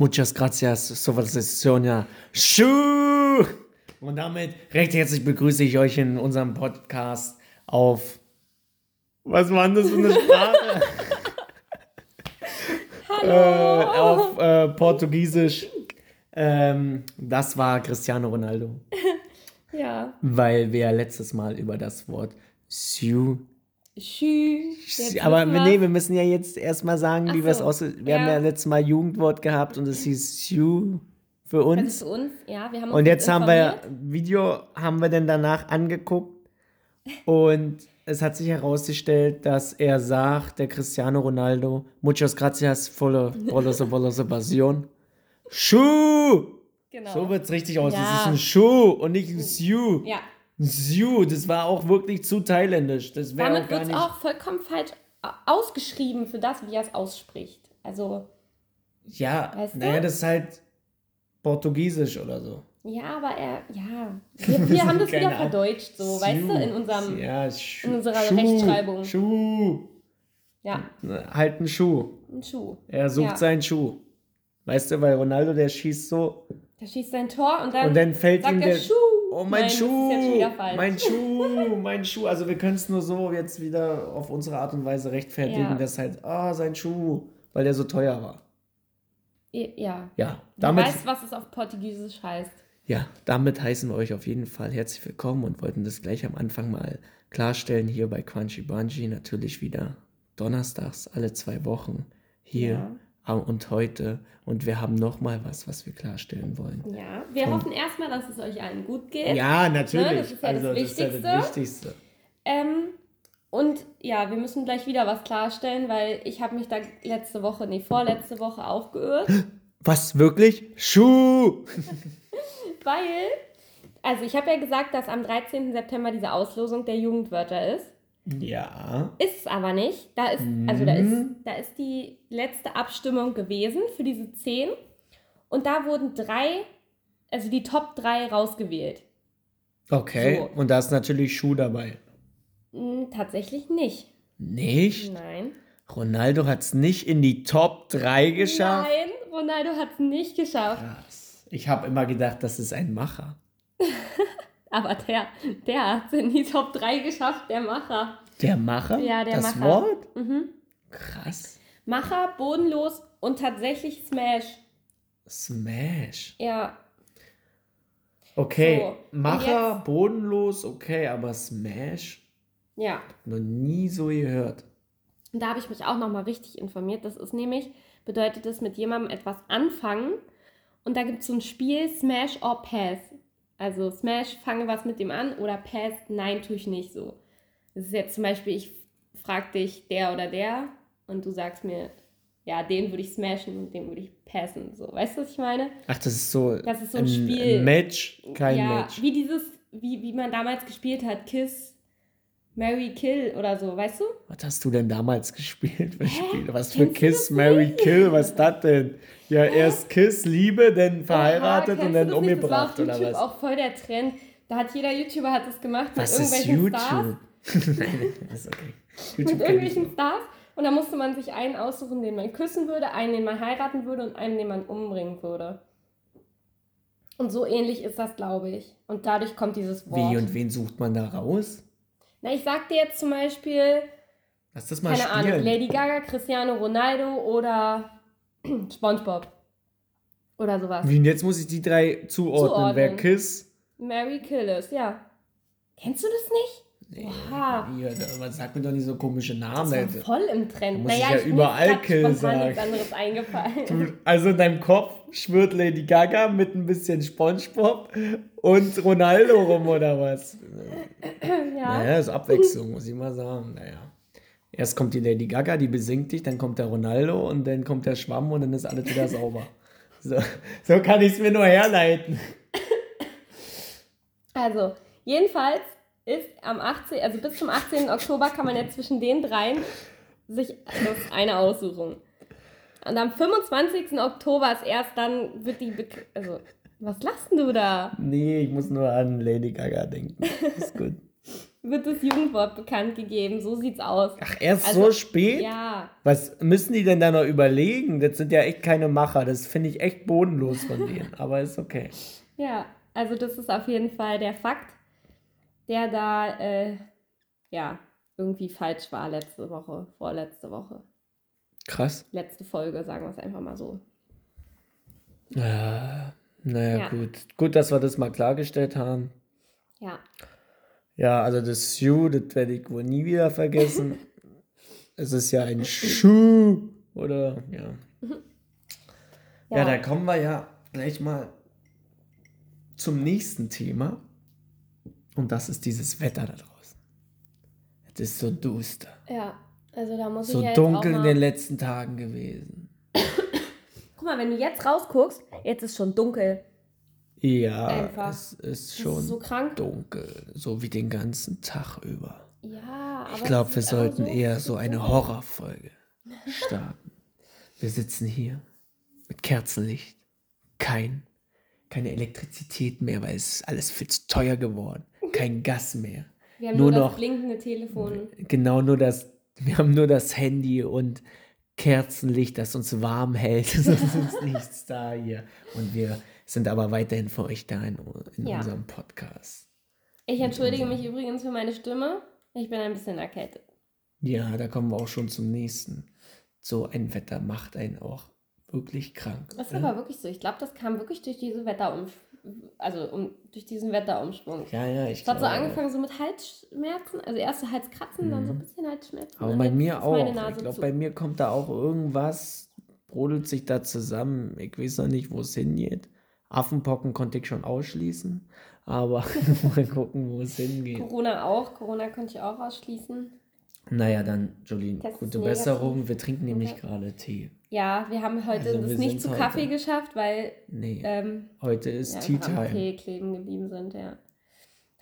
[0.00, 0.88] Muchas gracias,
[1.60, 3.44] Sonia Schuh!
[4.00, 8.18] Und damit recht herzlich begrüße ich euch in unserem Podcast auf.
[9.24, 10.80] Was war denn das für eine Sprache?
[13.10, 13.80] Hallo!
[13.82, 15.66] Äh, auf äh, Portugiesisch.
[16.32, 18.80] Ähm, das war Cristiano Ronaldo.
[19.74, 20.14] ja.
[20.22, 22.34] Weil wir letztes Mal über das Wort
[22.68, 23.36] Siu
[23.98, 25.18] Tschüss.
[25.20, 27.80] Aber nee, wir müssen ja jetzt erstmal sagen, Ach wie wir es aus.
[27.80, 28.18] Wir ja.
[28.18, 31.00] haben ja letztes Mal Jugendwort gehabt und es hieß Sue
[31.44, 31.98] für uns.
[31.98, 32.70] Für uns, ja.
[32.72, 36.48] Wir haben und jetzt haben wir Video haben wir dann danach angeguckt
[37.24, 43.32] und es hat sich herausgestellt, dass er sagt, der Cristiano Ronaldo, muchas gracias por la
[44.12, 44.88] salvación.
[45.48, 46.60] Schuh!
[46.90, 47.12] Genau.
[47.12, 47.92] So wird es richtig aus.
[47.92, 48.00] Ja.
[48.00, 50.02] Das ist ein Schuh und nicht ein Sue.
[50.04, 50.20] Ja.
[50.62, 53.14] Siu, das war auch wirklich zu thailändisch.
[53.14, 54.90] Das Damit wird es auch vollkommen falsch
[55.46, 57.62] ausgeschrieben für das, wie er es ausspricht.
[57.82, 58.26] Also.
[59.06, 60.62] Ja, weißt naja, das ist halt
[61.42, 62.62] Portugiesisch oder so.
[62.82, 64.20] Ja, aber er, ja.
[64.36, 66.26] Wir, wir haben das wieder verdeutscht, so, Siu.
[66.26, 69.04] weißt du, in, unserem, ja, in unserer Schuh, Rechtschreibung.
[69.04, 69.88] Schuh.
[70.62, 70.90] Ja.
[71.32, 72.18] Halt einen Schuh.
[72.30, 72.76] Ein Schuh.
[72.86, 73.36] Er sucht ja.
[73.36, 73.96] seinen Schuh.
[74.66, 76.46] Weißt du, weil Ronaldo, der schießt so.
[76.78, 78.94] Der schießt sein Tor und dann, und dann fällt sagt ihm der, der Schuh.
[79.30, 80.42] Oh, mein Nein, Schuh!
[80.76, 81.76] Mein Schuh!
[81.76, 82.26] Mein Schuh!
[82.26, 85.74] Also wir können es nur so jetzt wieder auf unsere Art und Weise rechtfertigen, ja.
[85.74, 88.42] dass halt, ah, oh, sein Schuh, weil der so teuer war.
[89.52, 90.10] Ja.
[90.16, 90.42] Ja.
[90.56, 92.50] Damit, du weißt, was es auf Portugiesisch heißt.
[92.84, 96.34] Ja, damit heißen wir euch auf jeden Fall herzlich willkommen und wollten das gleich am
[96.34, 96.98] Anfang mal
[97.30, 99.96] klarstellen, hier bei Crunchy Bungee, natürlich wieder
[100.34, 102.06] donnerstags alle zwei Wochen
[102.42, 104.20] hier ja und heute.
[104.44, 106.82] Und wir haben noch mal was, was wir klarstellen wollen.
[106.86, 109.36] Ja, wir und, hoffen erstmal, dass es euch allen gut geht.
[109.36, 110.10] Ja, natürlich.
[110.10, 110.16] Ne?
[110.16, 111.04] Das ist ja also, das, Wichtigste.
[111.04, 111.94] Das ist ja das Wichtigste.
[112.44, 112.88] Ähm,
[113.50, 117.66] und ja, wir müssen gleich wieder was klarstellen, weil ich habe mich da letzte Woche,
[117.66, 119.28] nee, vorletzte Woche aufgeirrt.
[119.82, 120.64] Was, wirklich?
[120.76, 121.64] Schuh!
[122.84, 123.28] weil,
[124.02, 125.72] also ich habe ja gesagt, dass am 13.
[125.72, 127.86] September diese Auslosung der Jugendwörter ist.
[128.26, 129.12] Ja.
[129.18, 130.10] Ist es aber nicht.
[130.14, 131.36] Da ist, also da ist, mhm.
[131.44, 134.70] da ist die letzte Abstimmung gewesen für diese zehn.
[135.48, 136.64] Und da wurden drei,
[137.30, 139.02] also die Top 3 rausgewählt.
[139.90, 140.36] Okay.
[140.36, 140.60] So.
[140.60, 141.98] Und da ist natürlich Schuh dabei.
[142.72, 144.12] Hm, tatsächlich nicht.
[144.38, 145.12] Nicht?
[145.12, 145.52] Nein.
[145.94, 148.88] Ronaldo hat es nicht in die Top 3 geschafft?
[148.88, 150.82] Nein, Ronaldo hat es nicht geschafft.
[150.82, 151.46] Krass.
[151.50, 153.36] Ich habe immer gedacht, das ist ein Macher.
[154.70, 155.26] Aber der,
[155.66, 158.18] der hat es in die Top 3 geschafft, der Macher.
[158.40, 158.98] Der Macher?
[158.98, 159.82] Ja, der das Macher.
[159.82, 160.16] Wort?
[160.16, 160.48] Mhm.
[160.90, 161.58] Krass.
[161.84, 164.44] Macher, bodenlos und tatsächlich Smash.
[165.28, 166.36] Smash?
[166.38, 166.78] Ja.
[168.36, 172.26] Okay, so, Macher, jetzt, bodenlos, okay, aber Smash?
[172.76, 173.02] Ja.
[173.24, 174.64] Noch nie so gehört.
[175.32, 177.04] Und da habe ich mich auch nochmal richtig informiert.
[177.04, 177.70] Das ist nämlich,
[178.04, 180.14] bedeutet es mit jemandem etwas anfangen.
[180.84, 182.98] Und da gibt es so ein Spiel, Smash or Pass.
[183.60, 187.20] Also Smash, fange was mit dem an oder Pass, nein, tue ich nicht so.
[187.74, 188.72] Das ist jetzt zum Beispiel, ich
[189.22, 190.68] frage dich der oder der
[191.06, 191.90] und du sagst mir,
[192.46, 194.74] ja, den würde ich smashen und den würde ich passen.
[194.74, 195.68] So, weißt du, was ich meine?
[195.86, 197.58] Ach, das ist so, das ist so ein, ein Spiel.
[197.58, 199.02] Ein Match, kein ja, Match.
[199.02, 201.76] Wie dieses, wie, wie man damals gespielt hat, Kiss,
[202.54, 204.04] Mary Kill oder so, weißt du?
[204.28, 206.00] Was hast du denn damals gespielt?
[206.00, 206.10] Was,
[206.46, 208.94] was für Kiss, Mary Kill, was ist das denn?
[209.30, 213.16] Ja, erst Kiss, Liebe, dann verheiratet Aha, und dann umgebracht das war auf oder was?
[213.16, 214.14] auch voll der Trend.
[214.48, 217.16] Da hat jeder YouTuber hat das gemacht was mit irgendwelchen ist Stars.
[217.78, 218.74] Nein, ist okay.
[219.16, 220.22] YouTube mit irgendwelchen Stars.
[220.56, 223.86] Und da musste man sich einen aussuchen, den man küssen würde, einen, den man heiraten
[223.86, 225.62] würde und einen, den man umbringen würde.
[227.16, 228.74] Und so ähnlich ist das, glaube ich.
[228.88, 230.10] Und dadurch kommt dieses Wort.
[230.10, 231.62] Wie und wen sucht man da raus?
[232.20, 233.82] Na, ich sag dir jetzt zum Beispiel,
[234.54, 235.34] Lass das mal keine spielen.
[235.34, 237.99] Ahnung, Lady Gaga, Cristiano Ronaldo oder
[238.72, 239.28] SpongeBob.
[240.38, 240.88] Oder sowas.
[240.88, 242.48] Wie, und jetzt muss ich die drei zuordnen.
[242.48, 242.76] zuordnen.
[242.76, 243.52] Wer Kiss?
[243.78, 245.00] Mary Killis, ja.
[245.76, 246.64] Kennst du das nicht?
[246.92, 247.68] Nee, Oha.
[248.16, 249.70] aber sag mir doch nicht so komische Namen.
[249.70, 250.78] Das war voll im Trend.
[250.78, 252.46] Da muss naja, ich ja überall Kill sagen.
[252.46, 253.66] nichts anderes eingefallen.
[253.68, 257.92] Du, also in deinem Kopf schwört Lady Gaga mit ein bisschen Spongebob
[258.42, 260.36] und Ronaldo rum oder was?
[261.22, 261.78] ja.
[261.78, 263.54] Naja, ist Abwechslung, muss ich mal sagen.
[263.54, 263.89] Naja.
[264.60, 267.86] Erst kommt die Lady Gaga, die besingt dich, dann kommt der Ronaldo und dann kommt
[267.86, 269.46] der Schwamm und dann ist alles wieder sauber.
[270.02, 270.16] So,
[270.62, 272.18] so kann ich es mir nur herleiten.
[274.32, 274.74] Also,
[275.04, 275.60] jedenfalls
[276.06, 277.90] ist am 18., also bis zum 18.
[277.90, 279.58] Oktober kann man jetzt zwischen den dreien
[280.26, 281.96] sich das eine aussuchen.
[282.86, 284.00] Und am 25.
[284.00, 286.40] Oktober ist erst dann wird die, Be also
[286.78, 287.94] was lachst du da?
[287.98, 290.16] Nee, ich muss nur an Lady Gaga denken.
[290.56, 290.94] Ist gut.
[291.62, 293.40] Wird das Jugendwort bekannt gegeben.
[293.40, 294.12] So sieht's aus.
[294.20, 295.42] Ach, erst Also, so spät?
[295.42, 298.00] Ja, Was müssen die denn da noch überlegen?
[298.00, 299.24] Das sind ja echt keine Macher.
[299.24, 301.12] Das finde ich echt bodenlos von denen.
[301.14, 301.90] Aber ist okay.
[302.36, 302.66] ja.
[302.94, 304.74] Also das ist auf jeden Fall der Fakt,
[305.68, 306.76] der da, äh,
[307.50, 307.78] ja,
[308.16, 310.82] irgendwie falsch war letzte Woche, vorletzte Woche.
[311.68, 312.04] Krass.
[312.10, 313.78] Letzte Folge, sagen wir es einfach mal so.
[315.30, 316.88] Ja, naja, Ja.
[316.88, 317.26] gut.
[317.36, 319.10] Gut, dass wir das mal klargestellt haben.
[319.78, 319.98] Ja.
[321.00, 323.98] Ja, also das Schuh, das werde ich wohl nie wieder vergessen.
[324.96, 326.60] es ist ja ein Schuh.
[326.94, 327.70] Oder, ja.
[328.02, 329.56] ja.
[329.56, 329.64] Ja.
[329.64, 331.32] da kommen wir ja gleich mal
[332.76, 333.98] zum nächsten Thema.
[335.16, 336.76] Und das ist dieses Wetter da draußen.
[337.94, 338.90] Es ist so duster.
[339.08, 339.38] Ja,
[339.72, 342.68] also da muss So ich ja jetzt dunkel in den letzten Tagen gewesen.
[343.96, 346.44] Guck mal, wenn du jetzt rausguckst, jetzt ist schon dunkel.
[347.20, 348.10] Ja, Einfach.
[348.10, 349.56] es ist schon ist so krank.
[349.56, 350.26] dunkel.
[350.34, 352.28] So wie den ganzen Tag über.
[352.42, 354.86] Ja, aber Ich glaube, wir sollten so eher so eine.
[354.88, 355.70] Horrorfolge
[356.26, 356.90] starten.
[357.58, 358.40] Wir sitzen hier
[359.08, 359.96] mit Kerzenlicht.
[360.58, 361.02] Kein,
[361.68, 364.84] keine Elektrizität mehr, weil es ist alles viel zu teuer geworden.
[365.12, 366.06] Kein Gas mehr.
[366.38, 368.08] Wir haben nur nur, noch- das blinkende Telefon.
[368.28, 371.02] Genau nur das, wir haben nur das Handy und
[371.58, 373.46] Kerzenlicht, das uns warm hält.
[373.48, 375.24] Sonst ist nichts da hier.
[375.54, 377.76] Und wir sind aber weiterhin für euch da in,
[378.16, 378.36] in Ja.
[378.38, 379.48] unserem Podcast.
[380.06, 382.02] Ich entschuldige mich übrigens für meine Stimme.
[382.34, 383.42] Ich bin ein bisschen erkältet.
[384.00, 385.86] Ja, da kommen wir auch schon zum nächsten.
[386.38, 388.10] So ein Wetter macht einen auch
[388.48, 389.30] wirklich krank.
[389.36, 389.68] Das ist oder?
[389.70, 390.06] aber wirklich so.
[390.06, 392.50] Ich glaube, das kam wirklich durch diese Wetterumschwung.
[392.58, 394.46] Also um, durch diesen Wetterumschwung.
[394.52, 398.10] ja, ja, ich Es hat so glaube, angefangen so mit Halsschmerzen, also erst so Halskratzen,
[398.10, 399.16] dann so ein bisschen Halsschmerzen.
[399.18, 399.24] Mhm.
[399.24, 399.96] Aber und bei mir auch.
[400.06, 402.52] Ich glaube, bei mir kommt da auch irgendwas,
[402.88, 404.36] brodelt sich da zusammen.
[404.38, 405.88] Ich weiß noch nicht, wo es hingeht.
[406.30, 408.22] Affenpocken konnte ich schon ausschließen,
[408.64, 409.04] aber
[409.54, 410.78] mal gucken, wo es hingeht.
[410.78, 411.54] Corona auch.
[411.54, 413.12] Corona konnte ich auch ausschließen.
[413.68, 415.18] Naja, dann, Jolene, ist gute.
[415.18, 415.86] Besserung.
[415.86, 416.60] Wir trinken nämlich Okay.
[416.62, 417.30] gerade Tee.
[417.50, 421.94] Ja, wir haben heute Also das nicht zu Kaffee geschafft, weil Nee, ähm, heute ist
[421.94, 422.48] ja, Tea Time.
[422.48, 423.98] Tee kleben geblieben sind, ja.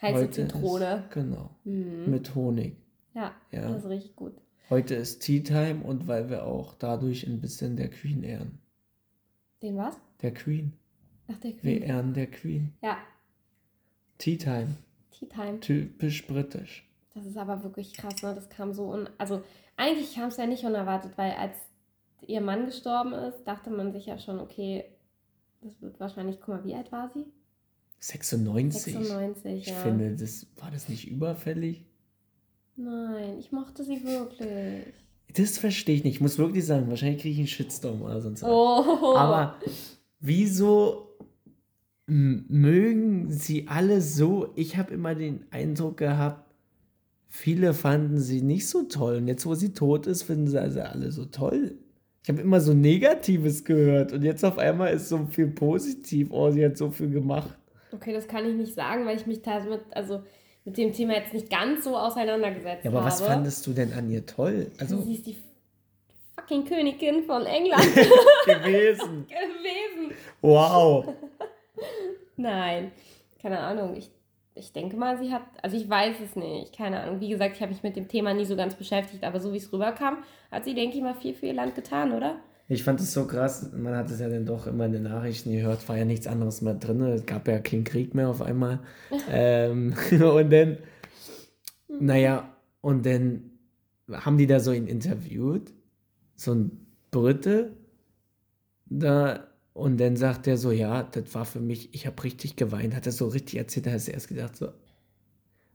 [0.01, 1.05] Heiße Heute Zitrone.
[1.07, 2.11] Ist, genau, Mhm.
[2.11, 2.77] mit Honig.
[3.15, 3.69] Ja, Ja.
[3.69, 4.35] das ist richtig gut.
[4.71, 8.59] Heute ist Tea Time und weil wir auch dadurch ein bisschen der Queen ehren.
[9.63, 9.97] Den was?
[10.23, 10.75] Der Queen.
[11.31, 11.83] Ach, der Wir Queen.
[11.83, 12.73] ehren der Queen.
[12.83, 12.99] Ja,
[14.19, 14.77] Tea Time.
[15.11, 15.61] Tea Time.
[15.61, 16.85] Typisch britisch.
[17.15, 18.35] Das ist aber wirklich krass, ne?
[18.35, 19.09] Das kam so un...
[19.19, 19.43] Also,
[19.77, 21.57] eigentlich kam es ja nicht unerwartet, weil als
[22.27, 24.85] ihr Mann gestorben ist, dachte man sich ja schon, okay,
[25.61, 26.39] das wird wahrscheinlich...
[26.41, 27.25] Guck mal, wie alt war sie?
[28.01, 28.95] 96.
[28.95, 29.75] 96, Ich ja.
[29.81, 31.85] finde, das war das nicht überfällig?
[32.77, 34.87] Nein, ich mochte sie wirklich.
[35.35, 36.15] Das verstehe ich nicht.
[36.17, 38.49] Ich muss wirklich sagen, wahrscheinlich kriege ich einen Shitstorm oder sonst was.
[38.49, 39.17] Oh.
[39.17, 39.57] Aber
[40.21, 41.08] wieso
[42.09, 44.49] mögen sie alle so?
[44.57, 46.45] Ich habe immer den Eindruck gehabt,
[47.29, 49.17] viele fanden sie nicht so toll.
[49.17, 51.77] Und jetzt, wo sie tot ist, finden sie also alle so toll.
[52.23, 54.13] Ich habe immer so Negatives gehört.
[54.13, 56.29] Und jetzt auf einmal ist so viel positiv.
[56.31, 57.51] Oh, sie hat so viel gemacht.
[57.93, 60.23] Okay, das kann ich nicht sagen, weil ich mich damit, also
[60.65, 63.11] mit dem Thema jetzt nicht ganz so auseinandergesetzt Ja, aber habe.
[63.11, 64.71] was fandest du denn an ihr toll?
[64.79, 65.37] Also Sie ist die
[66.39, 67.83] fucking Königin von England
[68.45, 69.27] gewesen.
[69.27, 70.15] gewesen.
[70.43, 71.15] Wow.
[72.37, 72.93] Nein,
[73.41, 73.97] keine Ahnung.
[73.97, 74.11] Ich,
[74.55, 77.21] ich denke mal, sie hat, also ich weiß es nicht, keine Ahnung.
[77.21, 79.59] Wie gesagt, ich habe mich mit dem Thema nie so ganz beschäftigt, aber so wie
[79.59, 80.19] es rüberkam,
[80.51, 82.37] hat sie, denke ich mal, viel für ihr Land getan, oder?
[82.71, 85.53] Ich fand es so krass, man hat es ja dann doch immer in den Nachrichten
[85.53, 88.81] gehört, war ja nichts anderes mehr drin, es gab ja keinen Krieg mehr auf einmal.
[89.31, 90.77] ähm, und dann,
[91.89, 93.51] naja, und dann
[94.13, 95.73] haben die da so ihn interviewt,
[96.37, 97.73] so ein Brite,
[98.85, 99.47] da,
[99.79, 103.07] und dann sagt er so, ja, das war für mich, ich habe richtig geweint, hat
[103.07, 104.69] er so richtig erzählt, da hast du erst gedacht, so,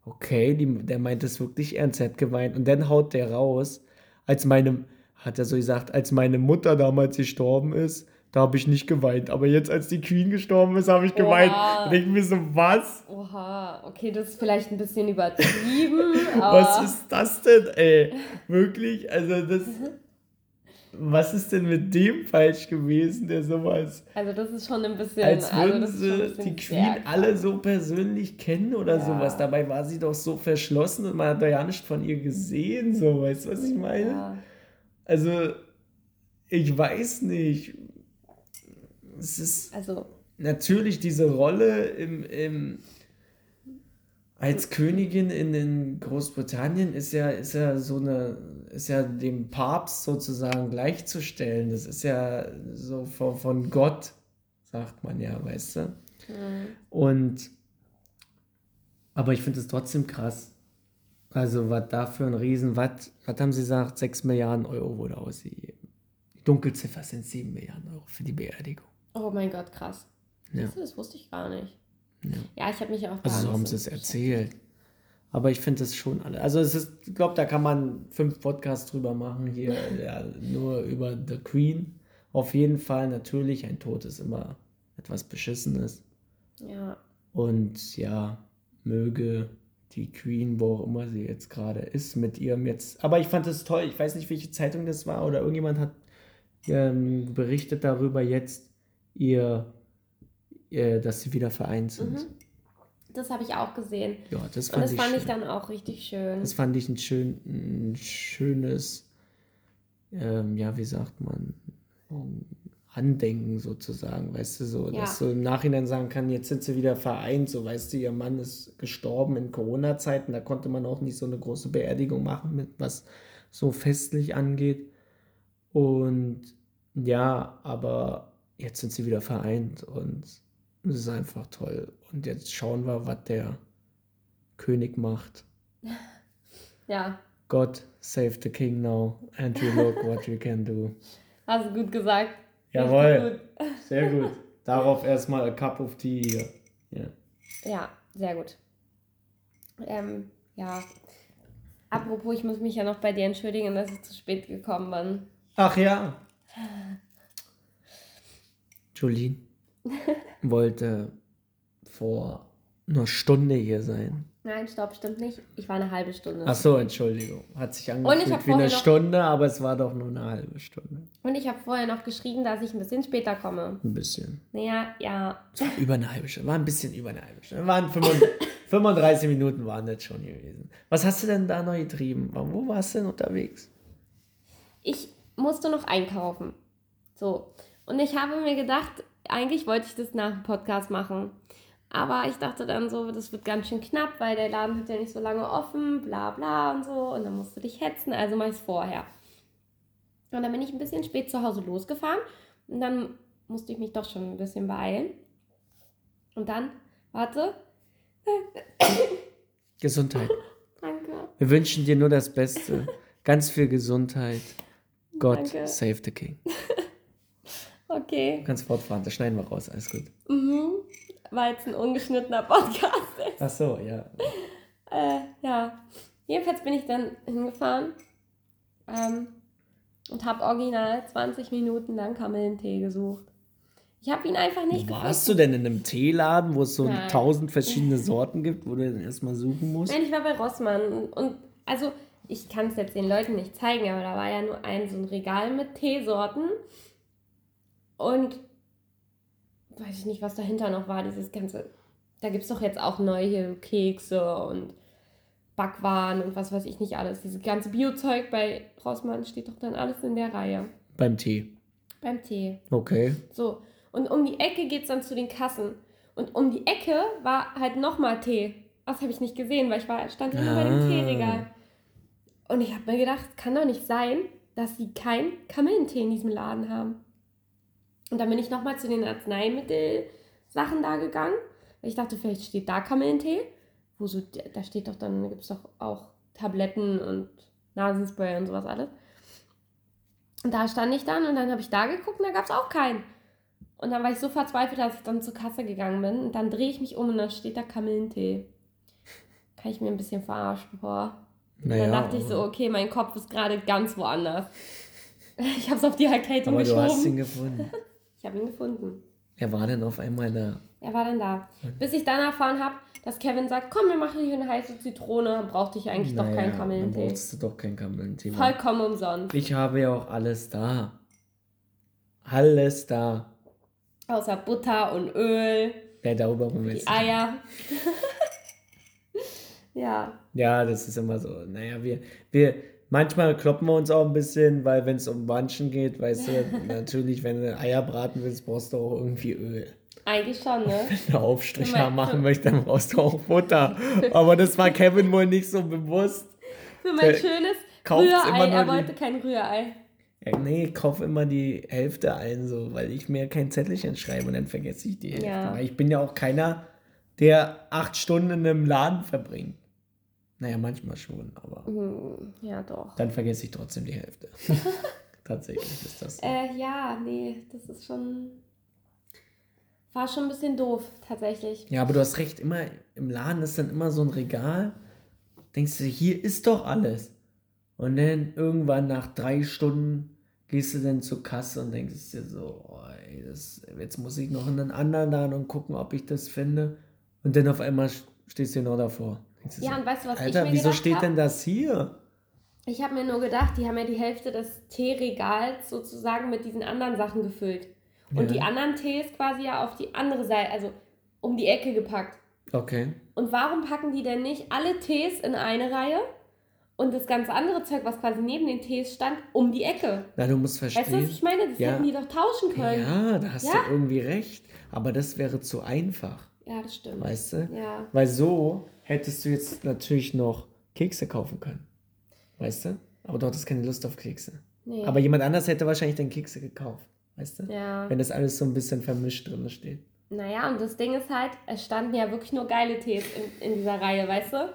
[0.06, 2.58] okay, die, der meint es wirklich ernst, er hat geweint.
[2.58, 3.82] Und dann haut der raus,
[4.26, 4.84] als meine,
[5.16, 9.30] hat er so gesagt, als meine Mutter damals gestorben ist, da habe ich nicht geweint.
[9.30, 11.54] Aber jetzt, als die Queen gestorben ist, habe ich geweint.
[11.86, 13.06] Und denke mir so, was?
[13.08, 16.62] Oha, okay, das ist vielleicht ein bisschen übertrieben, aber.
[16.62, 18.14] Was ist das denn, ey?
[18.50, 19.10] Wirklich?
[19.10, 19.62] Also das.
[20.96, 25.24] Was ist denn mit dem falsch gewesen, der sowas, Also das ist schon ein bisschen.
[25.24, 25.90] als also würden ein
[26.38, 29.06] sie die Queen alle so persönlich kennen oder Ja.
[29.06, 29.36] sowas.
[29.36, 32.94] Dabei war sie doch so verschlossen und man hat da ja nicht von ihr gesehen,
[32.96, 34.12] so, weißt du, was ich meine?
[34.12, 34.38] Ja.
[35.06, 35.54] Also,
[36.50, 37.74] ich weiß nicht.
[39.18, 40.06] Es ist Also,
[40.38, 42.80] natürlich diese Rolle im, im,
[44.44, 48.38] als Königin in, in Großbritannien ist ja, ist ja so eine,
[48.72, 51.70] ist ja dem Papst sozusagen gleichzustellen.
[51.70, 54.14] Das ist ja so von, von Gott,
[54.66, 55.96] sagt man ja, weißt du?
[56.28, 57.52] hm, Und
[59.14, 60.52] aber ich finde es trotzdem krass,
[61.32, 63.98] Also, was da für ein Riesen, was, was haben Sie gesagt?
[63.98, 65.90] 6 Milliarden Euro wurde ausgegeben.
[66.36, 68.88] Die Dunkelziffer sind 7 Milliarden Euro für die Beerdigung.
[69.14, 70.08] Oh mein Gott, krass.
[70.52, 70.68] Ja.
[70.76, 71.78] Das wusste ich gar nicht.
[72.24, 72.66] Ja.
[72.66, 73.18] Ja, ich habe mich auch.
[73.24, 74.56] Also, so haben sie es erzählt.
[75.32, 76.42] Aber ich finde es schon alle.
[76.42, 80.82] Also, es ist, ich glaube, da kann man fünf Podcasts drüber machen, hier ja, nur
[80.82, 82.00] über The Queen.
[82.32, 84.58] Auf jeden Fall, natürlich, ein Tod ist immer
[84.98, 86.04] etwas Beschissenes.
[86.60, 86.98] Ja.
[87.34, 88.38] Und ja,
[88.84, 89.50] möge
[89.94, 93.04] die Queen, wo auch immer sie jetzt gerade ist, mit ihrem jetzt.
[93.04, 93.84] Aber ich fand es toll.
[93.84, 95.92] Ich weiß nicht, welche Zeitung das war oder irgendjemand hat
[96.68, 98.70] ähm, berichtet darüber jetzt,
[99.16, 99.74] ihr,
[100.74, 102.14] ihr, dass sie wieder vereint sind.
[102.14, 102.26] Mhm.
[103.14, 104.18] Das habe ich auch gesehen.
[104.32, 105.20] Ja, das Und fand, das ich, fand schön.
[105.20, 106.40] ich dann auch richtig schön.
[106.40, 109.08] das fand ich ein, schön, ein schönes,
[110.12, 111.54] ähm, ja, wie sagt man,
[112.10, 112.42] ähm,
[112.96, 115.02] Andenken sozusagen, weißt du, so, Ja.
[115.02, 118.12] dass du im Nachhinein sagen kann, jetzt sind sie wieder vereint, so, weißt du, ihr
[118.12, 122.56] Mann ist gestorben in Corona-Zeiten, da konnte man auch nicht so eine große Beerdigung machen,
[122.56, 123.04] mit was
[123.52, 124.92] so festlich angeht.
[125.72, 126.42] Und
[126.96, 130.24] ja, aber jetzt sind sie wieder vereint und
[130.84, 131.92] es ist einfach toll.
[132.12, 133.58] Und jetzt schauen wir, was der
[134.58, 135.46] König macht.
[136.88, 140.96] ja, God save the king now and you look what you can do.
[141.48, 142.32] hast du gut gesagt.
[142.72, 143.40] Jawohl.
[143.58, 143.68] Gut.
[143.88, 144.32] Sehr gut.
[144.64, 146.50] Darauf erstmal a cup of tea hier.
[146.92, 147.06] Ja.
[147.66, 148.58] Ja, sehr gut.
[149.86, 150.82] Ähm, ja.
[151.90, 155.28] Apropos, ich muss mich ja noch bei dir entschuldigen, dass ich zu spät gekommen bin.
[155.56, 156.16] Ach ja.
[158.96, 159.36] Jolene
[160.42, 161.12] wollte
[161.90, 162.46] vor
[162.88, 164.26] einer Stunde hier sein.
[164.46, 165.42] Nein, stopp, stimmt nicht.
[165.56, 166.44] Ich war eine halbe Stunde.
[166.46, 167.46] Ach so, Entschuldigung.
[167.56, 170.60] Hat sich Und ich angefühlt wie eine Stunde, aber es war doch nur eine halbe
[170.60, 171.04] Stunde.
[171.22, 173.80] Und ich habe vorher noch geschrieben, dass ich ein bisschen später komme.
[173.82, 174.42] Ein bisschen.
[174.52, 175.40] Naja, ja.
[175.58, 176.48] War über eine halbe Stunde.
[176.48, 177.66] War ein bisschen über eine halbe Stunde.
[177.66, 178.30] Waren 35,
[178.68, 180.70] 35 Minuten waren das schon gewesen.
[180.90, 182.30] Was hast du denn da noch getrieben?
[182.34, 183.72] Wo warst du denn unterwegs?
[184.82, 186.54] Ich musste noch einkaufen.
[187.16, 187.54] So.
[187.86, 191.32] Und ich habe mir gedacht, eigentlich wollte ich das nach dem Podcast machen.
[191.90, 194.98] Aber ich dachte dann so, das wird ganz schön knapp, weil der Laden hat ja
[194.98, 197.14] nicht so lange offen, bla bla und so.
[197.14, 199.06] Und dann musst du dich hetzen, also mach ich es vorher.
[200.32, 202.20] Und dann bin ich ein bisschen spät zu Hause losgefahren.
[202.68, 205.12] Und dann musste ich mich doch schon ein bisschen beeilen.
[206.34, 206.72] Und dann,
[207.12, 207.54] warte,
[209.80, 210.30] Gesundheit.
[210.82, 211.12] danke.
[211.38, 212.88] Wir wünschen dir nur das Beste.
[213.24, 214.42] Ganz viel Gesundheit.
[215.20, 215.68] Gott Danke.
[215.68, 216.40] save the king.
[217.96, 218.38] Okay.
[218.40, 220.04] Du kannst fortfahren, das schneiden wir raus, alles gut.
[220.28, 220.74] Mhm.
[221.32, 223.42] Weil es ein ungeschnittener Podcast ist.
[223.42, 224.06] Ach so, ja.
[224.92, 225.80] Äh, ja.
[226.28, 227.94] Jedenfalls bin ich dann hingefahren
[228.88, 229.28] ähm,
[230.10, 233.26] und habe original 20 Minuten lang Kamillentee gesucht.
[234.02, 236.86] Ich habe ihn einfach nicht Wo warst du denn in einem Teeladen, wo es so
[236.86, 237.08] Nein.
[237.10, 239.94] tausend verschiedene Sorten gibt, wo du dann erstmal suchen musst?
[239.94, 241.92] Nein, ich war bei Rossmann und also
[242.28, 244.98] ich kann es jetzt den Leuten nicht zeigen, aber da war ja nur ein so
[244.98, 246.50] ein Regal mit Teesorten
[247.98, 248.40] und
[249.78, 251.70] weiß ich nicht, was dahinter noch war, dieses ganze,
[252.22, 254.74] da gibt es doch jetzt auch neue Kekse und
[255.56, 257.22] Backwaren und was weiß ich nicht alles.
[257.22, 260.66] Dieses ganze Biozeug bei Rossmann steht doch dann alles in der Reihe.
[260.98, 261.54] Beim Tee.
[262.02, 262.60] Beim Tee.
[262.72, 263.16] Okay.
[263.32, 263.62] So.
[263.92, 265.76] Und um die Ecke geht es dann zu den Kassen.
[266.16, 268.56] Und um die Ecke war halt nochmal Tee.
[268.86, 270.88] Das habe ich nicht gesehen, weil ich war, stand immer bei dem Ah.
[270.88, 271.48] Teeregal.
[272.50, 274.20] Und ich habe mir gedacht, kann doch nicht sein,
[274.56, 276.96] dass sie keinen Kamillentee in diesem Laden haben.
[278.12, 281.36] Und dann bin ich nochmal zu den Arzneimittel-Sachen da gegangen.
[281.82, 283.42] Weil ich dachte, vielleicht steht da Kamillentee.
[283.98, 284.22] Wo so,
[284.54, 287.30] da steht doch dann, gibt es doch auch Tabletten und
[287.76, 288.90] Nasenspray und sowas alles.
[290.44, 292.52] Und da stand ich dann und dann habe ich da geguckt und da gab es
[292.52, 293.04] auch keinen.
[293.78, 296.20] Und dann war ich so verzweifelt, dass ich dann zur Kasse gegangen bin.
[296.20, 298.48] Und dann drehe ich mich um und dann steht da Kamillentee.
[299.58, 300.80] Kann ich mir ein bisschen verarschen.
[300.82, 301.20] Und
[301.64, 304.46] Naja, dann dachte ich so, okay, mein Kopf ist gerade ganz woanders.
[305.36, 307.58] Ich habe es auf die Erkältung aber du hast ihn geschoben.
[307.58, 307.72] gefunden.
[308.24, 309.04] Ich habe ihn gefunden.
[309.36, 310.62] Er war dann auf einmal da.
[310.80, 311.50] Er war dann da.
[311.78, 315.28] Bis ich dann erfahren habe, dass Kevin sagt, komm, wir machen hier eine heiße Zitrone.
[315.30, 317.08] Dann brauchte ich eigentlich doch keinen Dann Kamillentee.
[317.10, 318.32] brauchst du doch keinen Kamillentee.
[318.32, 319.36] Vollkommen umsonst.
[319.36, 320.98] Ich habe ja auch alles da.
[322.24, 323.26] Alles da.
[324.08, 326.90] Außer Butter und Öl, Ja, darüber wollen wir die jetzt.
[326.90, 327.34] Eier.
[329.74, 330.14] ja.
[330.34, 331.28] Ja, das ist immer so.
[331.46, 332.00] Naja, wir,
[332.32, 332.56] wir,
[332.94, 336.32] manchmal kloppen wir uns auch ein bisschen, weil wenn es um Wanschen geht, weißt du,
[336.68, 339.68] natürlich, wenn du Eier braten willst, brauchst du auch irgendwie Öl.
[340.06, 340.82] Eigentlich schon, ne?
[340.90, 343.78] Wenn du Aufstrich Für mein- machen möchtest, dann brauchst du auch Butter.
[344.12, 346.28] Aber das war Kevin wohl nicht so bewusst.
[346.82, 347.58] Für mein Der schönes
[347.90, 348.48] Rührei.
[348.50, 349.68] Er wollte kein Rührei.
[350.26, 354.28] Ja, nee, ich kaufe immer die Hälfte ein, so, weil ich mir kein Zettelchen schreibe
[354.28, 355.28] und dann vergesse ich die Hälfte.
[355.28, 355.54] Ja.
[355.54, 356.68] Weil ich bin ja auch keiner,
[357.20, 359.56] der acht Stunden in einem Laden verbringt.
[360.44, 362.96] Naja, manchmal schon, aber Hm, ja, doch.
[362.98, 364.30] dann vergesse ich trotzdem die Hälfte.
[365.24, 366.18] Tatsächlich ist das.
[366.18, 366.24] so.
[366.28, 368.30] Äh, ja, nee, das ist schon.
[369.94, 371.66] War schon ein bisschen doof, tatsächlich.
[371.70, 374.74] Ja, aber du hast recht, immer im Laden ist dann immer so ein Regal.
[375.56, 377.12] Denkst du, hier ist doch alles.
[377.78, 380.18] Und dann irgendwann nach drei Stunden
[380.50, 384.30] gehst du dann zur Kasse und denkst dir so, oh, ey, das, jetzt muss ich
[384.30, 386.80] noch in einen anderen Laden und gucken, ob ich das finde.
[387.24, 387.90] Und dann auf einmal
[388.28, 389.24] stehst du noch davor.
[389.60, 391.02] Ja, und weißt du, was ich Alter, mir wieso gedacht steht hab?
[391.02, 392.00] denn das hier?
[392.66, 396.64] Ich habe mir nur gedacht, die haben ja die Hälfte des Teeregals sozusagen mit diesen
[396.64, 397.68] anderen Sachen gefüllt.
[398.12, 398.34] Und Ja.
[398.34, 400.72] die anderen Tees quasi ja auf die andere Seite, also
[401.20, 402.18] um die Ecke gepackt.
[402.52, 402.94] Okay.
[403.16, 406.00] Und warum packen die denn nicht alle Tees in eine Reihe
[406.76, 410.06] und das ganze andere Zeug, was quasi neben den Tees stand, um die Ecke?
[410.16, 411.04] Na, du musst Weißt du, verstehen.
[411.04, 411.50] was ich meine?
[411.50, 411.72] Das Ja.
[411.72, 412.82] hätten die doch tauschen können.
[412.82, 413.64] ja, da hast Ja?
[413.68, 414.46] du irgendwie recht.
[414.72, 417.02] Aber das wäre zu einfach, Ja, das stimmt.
[417.02, 417.50] weißt du?
[417.56, 417.88] Ja.
[417.92, 421.66] Weil so hättest du jetzt natürlich noch Kekse kaufen können.
[422.38, 422.78] Weißt du?
[423.04, 424.34] Aber du hattest keine Lust auf Kekse.
[424.66, 424.84] Nee.
[424.86, 426.86] Aber jemand anders hätte wahrscheinlich dann Kekse gekauft.
[427.16, 427.44] Weißt du?
[427.44, 427.90] ja.
[427.90, 429.80] Wenn das alles so ein bisschen vermischt drin steht.
[430.10, 433.04] Naja, und das Ding ist halt, es standen ja wirklich nur geile Tees
[433.42, 434.54] in, in dieser Reihe, weißt du?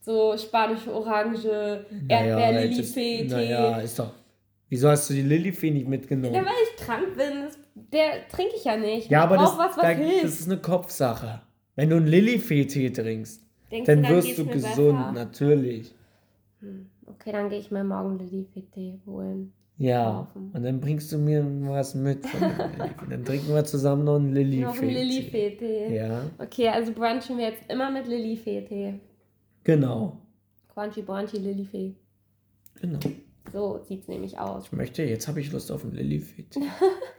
[0.00, 3.28] So spanische Orange, Erdbeer-Lilifee-Tee.
[3.28, 4.12] Naja, ist doch.
[4.68, 6.34] Wieso hast du die Lilifee nicht mitgenommen?
[6.34, 7.42] Ja, weil ich krank bin.
[7.42, 7.58] Das,
[7.92, 9.10] der trinke ich ja nicht.
[9.10, 11.42] Ja, aber ich das, brauch was, was da, das ist eine Kopfsache.
[11.76, 15.12] Wenn du einen Lilifee-Tee trinkst, Denkst dann du, wirst geht's du gesund, besser?
[15.12, 15.94] natürlich.
[17.06, 19.52] Okay, dann gehe ich mir morgen Lilifee-Tee holen.
[19.76, 20.50] Ja, Kaufen.
[20.52, 22.24] und dann bringst du mir was mit.
[23.10, 25.54] Dann trinken wir zusammen noch einen Noch einen Lilifee-Tee.
[25.54, 25.96] Lilifee-Tee.
[25.96, 28.98] Ja, Okay, also brunchen wir jetzt immer mit Lilifee-Tee.
[29.62, 30.18] genau.
[30.74, 31.94] Crunchy Brunchy Lilifee.
[32.80, 32.98] Genau.
[33.52, 34.66] So sieht's nämlich aus.
[34.66, 36.60] Ich möchte, jetzt habe ich Lust auf einen Lilifee-Tee.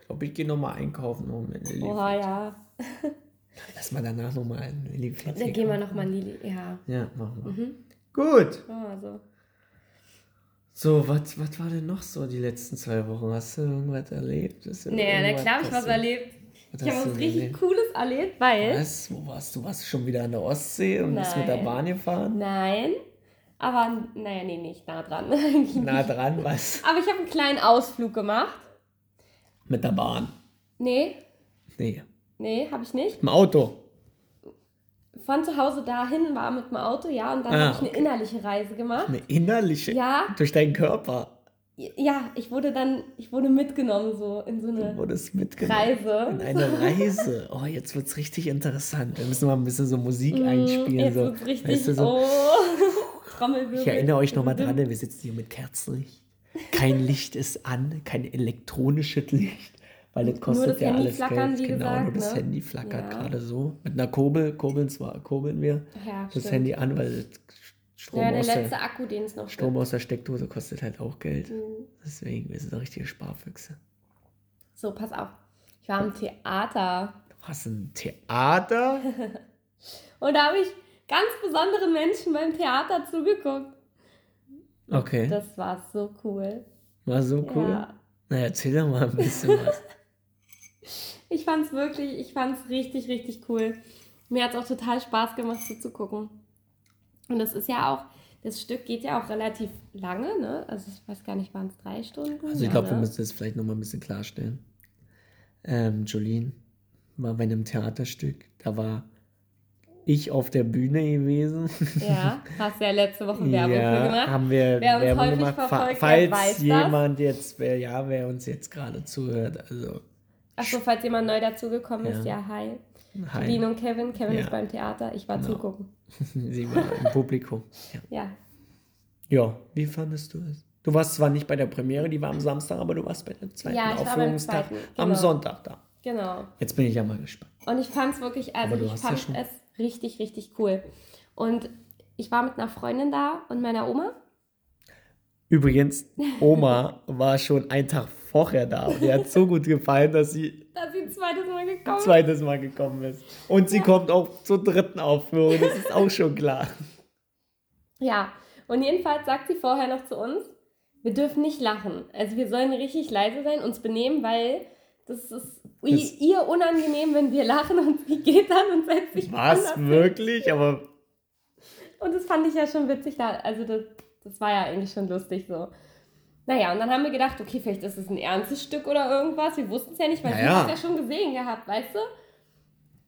[0.02, 1.86] Ich glaube, ich gehe nochmal einkaufen noch mit Lilifee.
[1.86, 2.66] Oha, ja.
[3.76, 5.40] Lass mal danach nochmal einen Lilifee-Tee.
[5.40, 6.36] Dann gehen wir nochmal Lili.
[6.44, 6.80] Ja.
[6.88, 7.52] Ja, machen wir.
[7.52, 7.76] Mhm.
[8.12, 8.64] Gut.
[8.68, 9.20] Oh, also.
[10.74, 13.32] So, was, was war denn noch so die letzten zwei Wochen?
[13.32, 14.66] Hast du irgendwas erlebt?
[14.66, 16.36] Ist Nee, na klar, hab ich was erlebt.
[16.72, 17.60] Was Ich habe was richtig erlebt?
[17.60, 18.80] Cooles erlebt, weil.
[18.80, 19.14] Was?
[19.14, 19.64] Wo warst du?
[19.64, 21.66] Warst du schon wieder an der Ostsee und bist mit der Nein.
[21.66, 22.38] Bahn gefahren?
[22.38, 22.92] Nein.
[23.62, 25.26] Aber, naja, nee, nicht nah dran.
[25.84, 26.82] Na dran, was?
[26.84, 28.58] Aber ich habe einen kleinen Ausflug gemacht.
[29.68, 30.30] Mit der Bahn.
[30.78, 31.16] Nee,
[31.78, 32.02] Nee,
[32.38, 33.22] nee, habe ich nicht.
[33.22, 33.76] im Auto.
[35.26, 37.90] Von zu Hause dahin war mit dem Auto, ja, und dann Ah, habe ich eine
[37.90, 38.00] okay.
[38.00, 39.08] innerliche Reise gemacht.
[39.10, 39.92] Eine innerliche.
[39.94, 41.28] Ja, Durch deinen Körper.
[41.78, 44.98] ja, ich wurde dann, ich wurde mitgenommen so in so eine.
[44.98, 46.28] Reise.
[46.32, 47.50] In eine Reise.
[47.52, 49.18] Oh, jetzt wird's richtig interessant.
[49.18, 50.96] Wir müssen mal ein bisschen so Musik einspielen.
[50.96, 51.22] Mm, Jetzt so.
[51.22, 52.04] wird's richtig, Weißt du, so.
[52.08, 52.26] oh,
[53.40, 53.80] Trommelwirbel.
[53.80, 56.24] Ich erinnere euch nochmal dran, wir sitzen hier mit Kerzenlicht.
[56.72, 59.74] Kein Licht ist an, kein elektronisches Licht,
[60.14, 61.60] weil das kostet das ja Handy alles flackern, Geld.
[61.60, 62.40] wie genau, gesagt, nur das ne?
[62.42, 63.20] Handy flackert Ja.
[63.22, 63.78] gerade so.
[63.84, 66.52] Mit einer Kurbel, kurbeln zwar, kurbeln wir Ja, das stimmt.
[66.52, 67.26] Handy an, weil
[67.96, 69.82] Strom, Ja, der aus letzte der, Akku, den es noch Strom gibt.
[69.82, 71.50] aus der Steckdose kostet halt auch Geld.
[71.50, 71.86] Mhm.
[72.04, 73.78] Deswegen, wir sind richtige Sparfüchse.
[74.74, 75.28] So, pass auf.
[75.84, 79.00] Ich war im Theater Du hast ein Theater?
[80.20, 80.68] und da habe ich
[81.10, 83.74] ganz besonderen Menschen beim Theater zugeguckt.
[84.92, 86.64] Okay, Das war so cool.
[87.06, 87.70] war so cool.
[87.70, 87.94] Ja.
[88.30, 89.82] Na, erzähl doch mal ein bisschen was.
[91.32, 93.76] Ich fand's wirklich, ich fand's richtig, richtig cool.
[94.30, 96.28] Mir hat's auch total Spaß gemacht, so zu gucken.
[97.28, 98.06] Und das ist ja auch,
[98.42, 100.68] das Stück geht ja auch relativ lange, ne?
[100.68, 102.44] Also ich weiß gar nicht, waren es drei Stunden?
[102.44, 104.58] Also ich Ja, glaube, wir müssen das vielleicht nochmal ein bisschen klarstellen.
[105.64, 106.52] Ähm, Jolene
[107.18, 108.46] war bei einem Theaterstück.
[108.58, 109.04] Da war
[110.12, 111.70] ich auf der Bühne gewesen.
[112.00, 114.28] Ja, hast ja letzte Woche Werbung für ja, gemacht.
[114.28, 115.56] haben wir Wer uns Werbung häufig gemacht.
[115.56, 116.62] Verfolgt, falls weiß das.
[116.64, 120.02] jemand jetzt, wer, ja, wer uns jetzt gerade zuhört, also
[120.56, 122.40] Achso, falls jemand neu dazugekommen ist, Ja.
[122.40, 122.72] ja, hi.
[123.34, 124.12] hi, Dean und Kevin.
[124.14, 124.42] Kevin Ja.
[124.42, 125.50] ist beim Theater, ich war Genau.
[125.54, 125.90] zugucken.
[126.34, 127.64] sie war im Publikum.
[127.94, 128.00] Ja.
[128.10, 128.30] Ja.
[129.30, 130.66] ja, wie fandest du es?
[130.84, 133.34] Du warst zwar nicht bei der Premiere, die war am Samstag, aber du warst bei
[133.34, 135.20] dem zweiten Ja, ich war beim Aufführungstag zweiten, am genau.
[135.20, 135.78] Sonntag da.
[136.02, 136.46] Genau.
[136.60, 137.52] Jetzt bin ich ja mal gespannt.
[137.68, 139.48] Und ich fand es wirklich, also Aber du ich ja fand schon- es
[139.80, 140.84] richtig, richtig cool.
[141.36, 141.70] Und
[142.18, 144.14] ich war mit einer Freundin da und meiner Oma.
[145.48, 146.06] Übrigens,
[146.40, 150.68] Oma war schon einen Tag vorher da und ihr hat so gut gefallen, dass sie
[150.76, 152.00] Da ist sie zweites Mal gekommen.
[152.00, 153.24] zweites Mal gekommen ist.
[153.48, 156.68] Und sie kommt auch zur dritten Aufführung, das ist auch schon klar.
[158.02, 158.32] Ja,
[158.70, 160.50] und jedenfalls sagt sie vorher noch zu uns,
[161.04, 162.06] wir dürfen nicht lachen.
[162.14, 164.62] Also wir sollen richtig leise sein, uns benehmen, weil
[165.10, 169.26] das ist Das- ihr unangenehm, wenn wir lachen und sie geht dann und setzt sich
[169.26, 169.34] hin.
[169.90, 170.52] wirklich?
[170.52, 170.82] Aber
[172.00, 173.32] Und das fand ich ja schon witzig da.
[173.32, 173.84] Also das,
[174.24, 175.68] das war ja eigentlich schon lustig so.
[176.46, 179.56] Naja, und dann haben wir gedacht, okay, vielleicht ist es ein ernstes Stück oder irgendwas.
[179.58, 180.64] Wir wussten es ja nicht, weil Naja.
[180.64, 182.00] hat es ja schon gesehen gehabt, weißt du?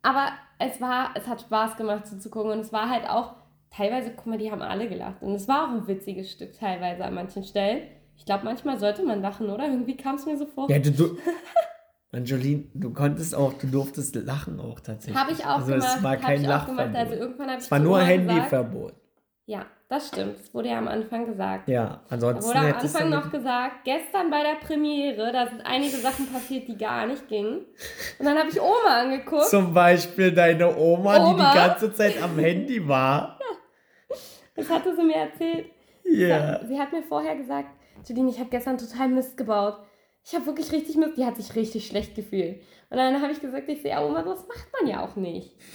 [0.03, 3.33] Aber es war, es hat Spaß gemacht so zu gucken und es war halt auch
[3.71, 5.21] teilweise, guck mal, die haben alle gelacht.
[5.21, 7.83] Und es war auch ein witziges Stück teilweise an manchen Stellen.
[8.17, 9.65] Ich glaube, manchmal sollte man lachen, oder?
[9.65, 10.69] Irgendwie kam es mir so vor.
[10.69, 11.17] Ja, du, du
[12.13, 15.17] Angelin, du konntest auch, du durftest lachen auch tatsächlich.
[15.17, 15.95] Habe ich auch also gemacht.
[15.97, 16.43] es war kein.
[16.43, 16.95] Lachverbot.
[16.95, 18.93] Also irgendwann habe ich es war nur Handyverbot.
[19.45, 20.39] Ja, das stimmt.
[20.39, 21.67] Das wurde ja am Anfang gesagt.
[21.67, 25.97] Ja, Da ansonsten wurde am Anfang noch gesagt, gestern bei der Premiere, da sind einige
[25.97, 27.65] Sachen passiert, die gar nicht gingen.
[28.19, 29.45] Und dann habe ich Oma angeguckt.
[29.47, 31.52] zum Beispiel deine Oma, die Oma?
[31.52, 33.39] die ganze Zeit am Handy war.
[34.54, 35.71] Das hatte sie mir erzählt.
[36.04, 36.60] Ja.
[36.65, 37.69] Sie hat mir vorher gesagt,
[38.06, 39.78] Judine, ich habe gestern total Mist gebaut.
[40.23, 41.17] Ich habe wirklich richtig Mist.
[41.17, 42.62] Die hat sich richtig schlecht gefühlt.
[42.89, 45.55] Und dann habe ich gesagt, ich sehe, ja, Oma, das macht man ja auch nicht.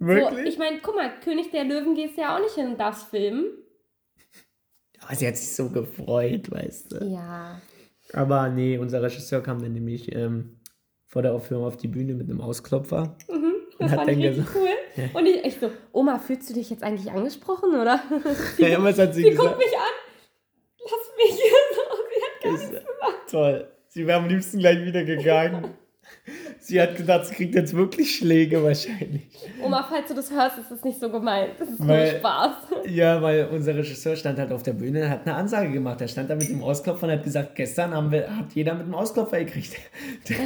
[0.00, 0.46] So, Wirklich?
[0.50, 3.46] ich meine, guck mal, König der Löwen gehst ja auch nicht in das Film.
[5.00, 7.04] Ah, sie hat sich so gefreut, weißt du.
[7.04, 7.60] Ja.
[8.12, 10.60] Aber nee, unser Regisseur kam dann nämlich ähm,
[11.08, 13.16] vor der Aufführung auf die Bühne mit einem Ausklopfer.
[13.28, 15.08] Mhm, das fand ich richtig cool.
[15.14, 18.00] Und ich, ich so, Oma, fühlst du dich jetzt eigentlich angesprochen, oder?
[18.58, 19.48] Ja, was hat sie, Sie gesagt?
[19.48, 19.94] guckt mich an.
[20.80, 21.82] Lass mich hier so.
[22.14, 23.18] Sie hat gar Ist- nichts gemacht.
[23.28, 23.68] Toll.
[23.88, 25.74] Sie wäre am liebsten gleich wieder gegangen.
[26.60, 29.22] sie hat gedacht, sie kriegt jetzt wirklich Schläge wahrscheinlich.
[29.62, 31.50] Oma, falls du das hörst, ist das nicht so gemeint.
[31.58, 32.52] Das ist Weil- nur Spaß.
[32.86, 36.00] Ja, weil unser Regisseur stand halt auf der Bühne und hat eine Ansage gemacht.
[36.00, 38.86] Er stand da mit dem Ausklopfer und hat gesagt, gestern haben wir, hat jeder mit
[38.86, 39.76] dem Ausklopfer gekriegt,
[40.28, 40.36] der,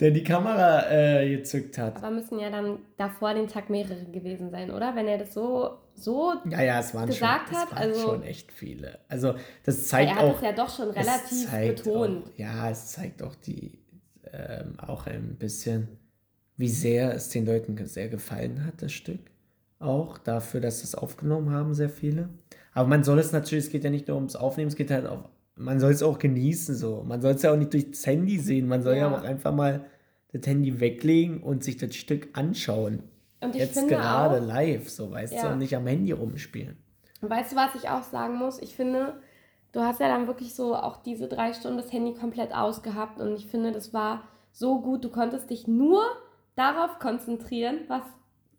[0.00, 1.96] der die Kamera äh, gezückt hat.
[1.96, 4.94] Aber müssen ja dann davor den Tag mehrere gewesen sein, oder?
[4.96, 8.00] Wenn er das so, so, Ja, ja, es waren, gesagt schon, es hat, waren also-
[8.00, 8.98] schon echt viele.
[9.08, 10.36] Also das zeigt er hat auch...
[10.36, 12.26] es ja doch schon es relativ betont.
[12.26, 13.77] Auch, ja, es zeigt auch die
[14.32, 15.88] ähm, auch ein bisschen,
[16.56, 19.20] wie sehr es den Leuten sehr gefallen hat, das Stück.
[19.78, 22.28] Auch dafür, dass sie es aufgenommen haben, sehr viele.
[22.74, 25.06] Aber man soll es natürlich, es geht ja nicht nur ums Aufnehmen, es geht halt
[25.06, 27.02] auch, man soll es auch genießen so.
[27.06, 29.16] Man soll es ja auch nicht durchs Handy sehen, man soll ja, Ja.
[29.16, 29.84] auch einfach mal
[30.32, 33.02] das Handy weglegen und sich das Stück anschauen.
[33.40, 35.42] Und ich Jetzt finde gerade auch, live, so weißt Ja.
[35.46, 36.76] du, und nicht am Handy rumspielen.
[37.20, 38.60] weißt du, was ich auch sagen muss?
[38.60, 39.14] Ich finde,
[39.72, 43.34] du hast ja dann wirklich so auch diese drei Stunden das Handy komplett ausgehabt und
[43.34, 45.04] ich finde, das war so gut.
[45.04, 46.02] Du konntest dich nur
[46.56, 48.02] darauf konzentrieren, was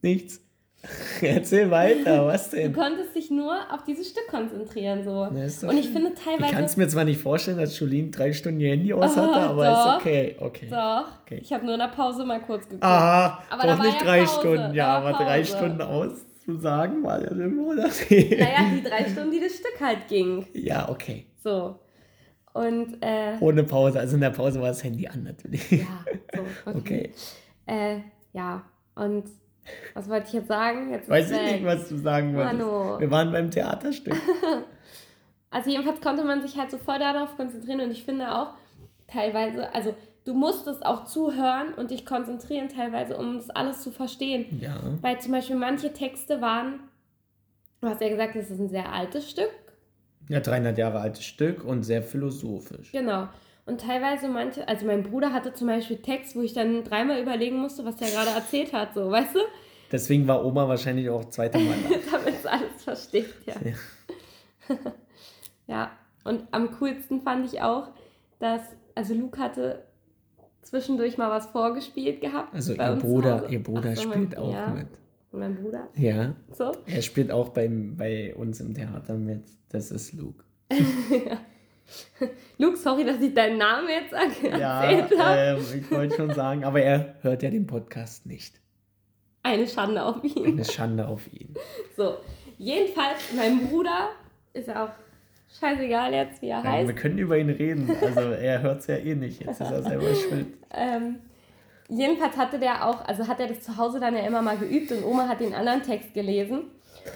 [0.01, 0.41] Nichts.
[1.21, 2.71] Erzähl weiter, was du denn?
[2.73, 5.23] konntest dich nur auf dieses Stück konzentrieren so.
[5.67, 8.61] Und ich finde Ich kann teilweise es mir zwar nicht vorstellen, dass Jolene drei Stunden
[8.61, 9.97] ihr Handy aus hatte, Oh, aber doch.
[9.97, 10.67] ist okay, okay.
[10.69, 11.05] doch.
[11.25, 11.39] Okay.
[11.41, 12.85] Ich habe nur in der Pause mal kurz geguckt.
[12.85, 16.21] Aha, Aber doch nicht drei Pause, Stunden, ja, aber drei Pause.
[16.49, 17.91] Stunden auszusagen war ja im Monat.
[18.09, 20.45] Naja, die drei Stunden, die das Stück halt ging.
[20.53, 21.25] Ja, okay.
[21.43, 21.79] So.
[22.53, 25.69] Und äh, Ohne Pause, also in der Pause war das Handy an natürlich.
[25.71, 26.79] ja, so, okay.
[26.79, 27.13] Okay.
[27.67, 27.99] Äh,
[28.33, 28.63] ja,
[28.95, 29.25] und
[29.93, 30.91] was wollte ich jetzt sagen?
[30.91, 32.57] Jetzt Weiß ich nicht, was du sagen wolltest.
[32.57, 32.99] Mano.
[32.99, 34.15] Wir waren beim Theaterstück.
[35.51, 38.53] Also jedenfalls konnte man sich halt so voll darauf konzentrieren und ich finde auch
[39.07, 39.95] teilweise, also
[40.29, 44.45] du musstest auch zuhören und dich konzentrieren teilweise, um das alles zu verstehen.
[44.61, 44.79] Ja.
[45.01, 46.81] Weil zum Beispiel manche Texte waren,
[47.81, 49.49] du hast ja gesagt, es ist ein sehr altes Stück,
[50.29, 52.91] Ja, 300 Jahre altes Stück und sehr philosophisch.
[52.91, 53.27] genau.
[53.65, 57.57] Und teilweise manche, also mein Bruder hatte zum Beispiel Text, wo ich dann dreimal überlegen
[57.57, 59.39] musste, was der gerade erzählt hat, so, weißt du?
[59.91, 61.95] Deswegen war Oma wahrscheinlich auch zweite Mal da.
[62.11, 63.55] Damit es alles versteht, ja.
[63.63, 64.75] Ja.
[65.67, 65.91] ja,
[66.23, 67.89] und am coolsten fand ich auch,
[68.39, 68.61] dass,
[68.95, 69.83] also Luke hatte
[70.61, 72.53] zwischendurch mal was vorgespielt gehabt.
[72.53, 74.87] Also ihr Bruder, ihr Bruder so, spielt mein, auch ja, mit.
[75.31, 75.87] Mein Bruder.
[75.95, 76.71] Ja, So.
[76.85, 79.43] er spielt auch beim, bei uns im Theater mit.
[79.69, 80.43] Das ist Luke.
[82.57, 84.11] Luke, sorry, dass ich deinen Namen jetzt
[84.43, 85.39] Ja, erzählt habe.
[85.39, 88.59] ähm, ich wollte schon sagen, aber er hört ja den Podcast nicht.
[89.43, 90.45] Eine Schande auf ihn.
[90.45, 91.53] Eine Schande auf ihn.
[91.95, 92.17] So.
[92.57, 94.09] Jedenfalls, mein Bruder
[94.53, 94.89] ist ja auch
[95.59, 96.87] scheißegal jetzt, wie er Ja, heißt.
[96.87, 97.89] wir können über ihn reden.
[98.01, 99.41] Also er hört es ja eh nicht.
[99.43, 100.47] Jetzt ist er selber schuld.
[100.73, 101.15] Ähm,
[101.87, 104.91] jedenfalls hatte der auch, also hat er das zu Hause dann ja immer mal geübt
[104.91, 106.63] und Oma hat den anderen Text gelesen.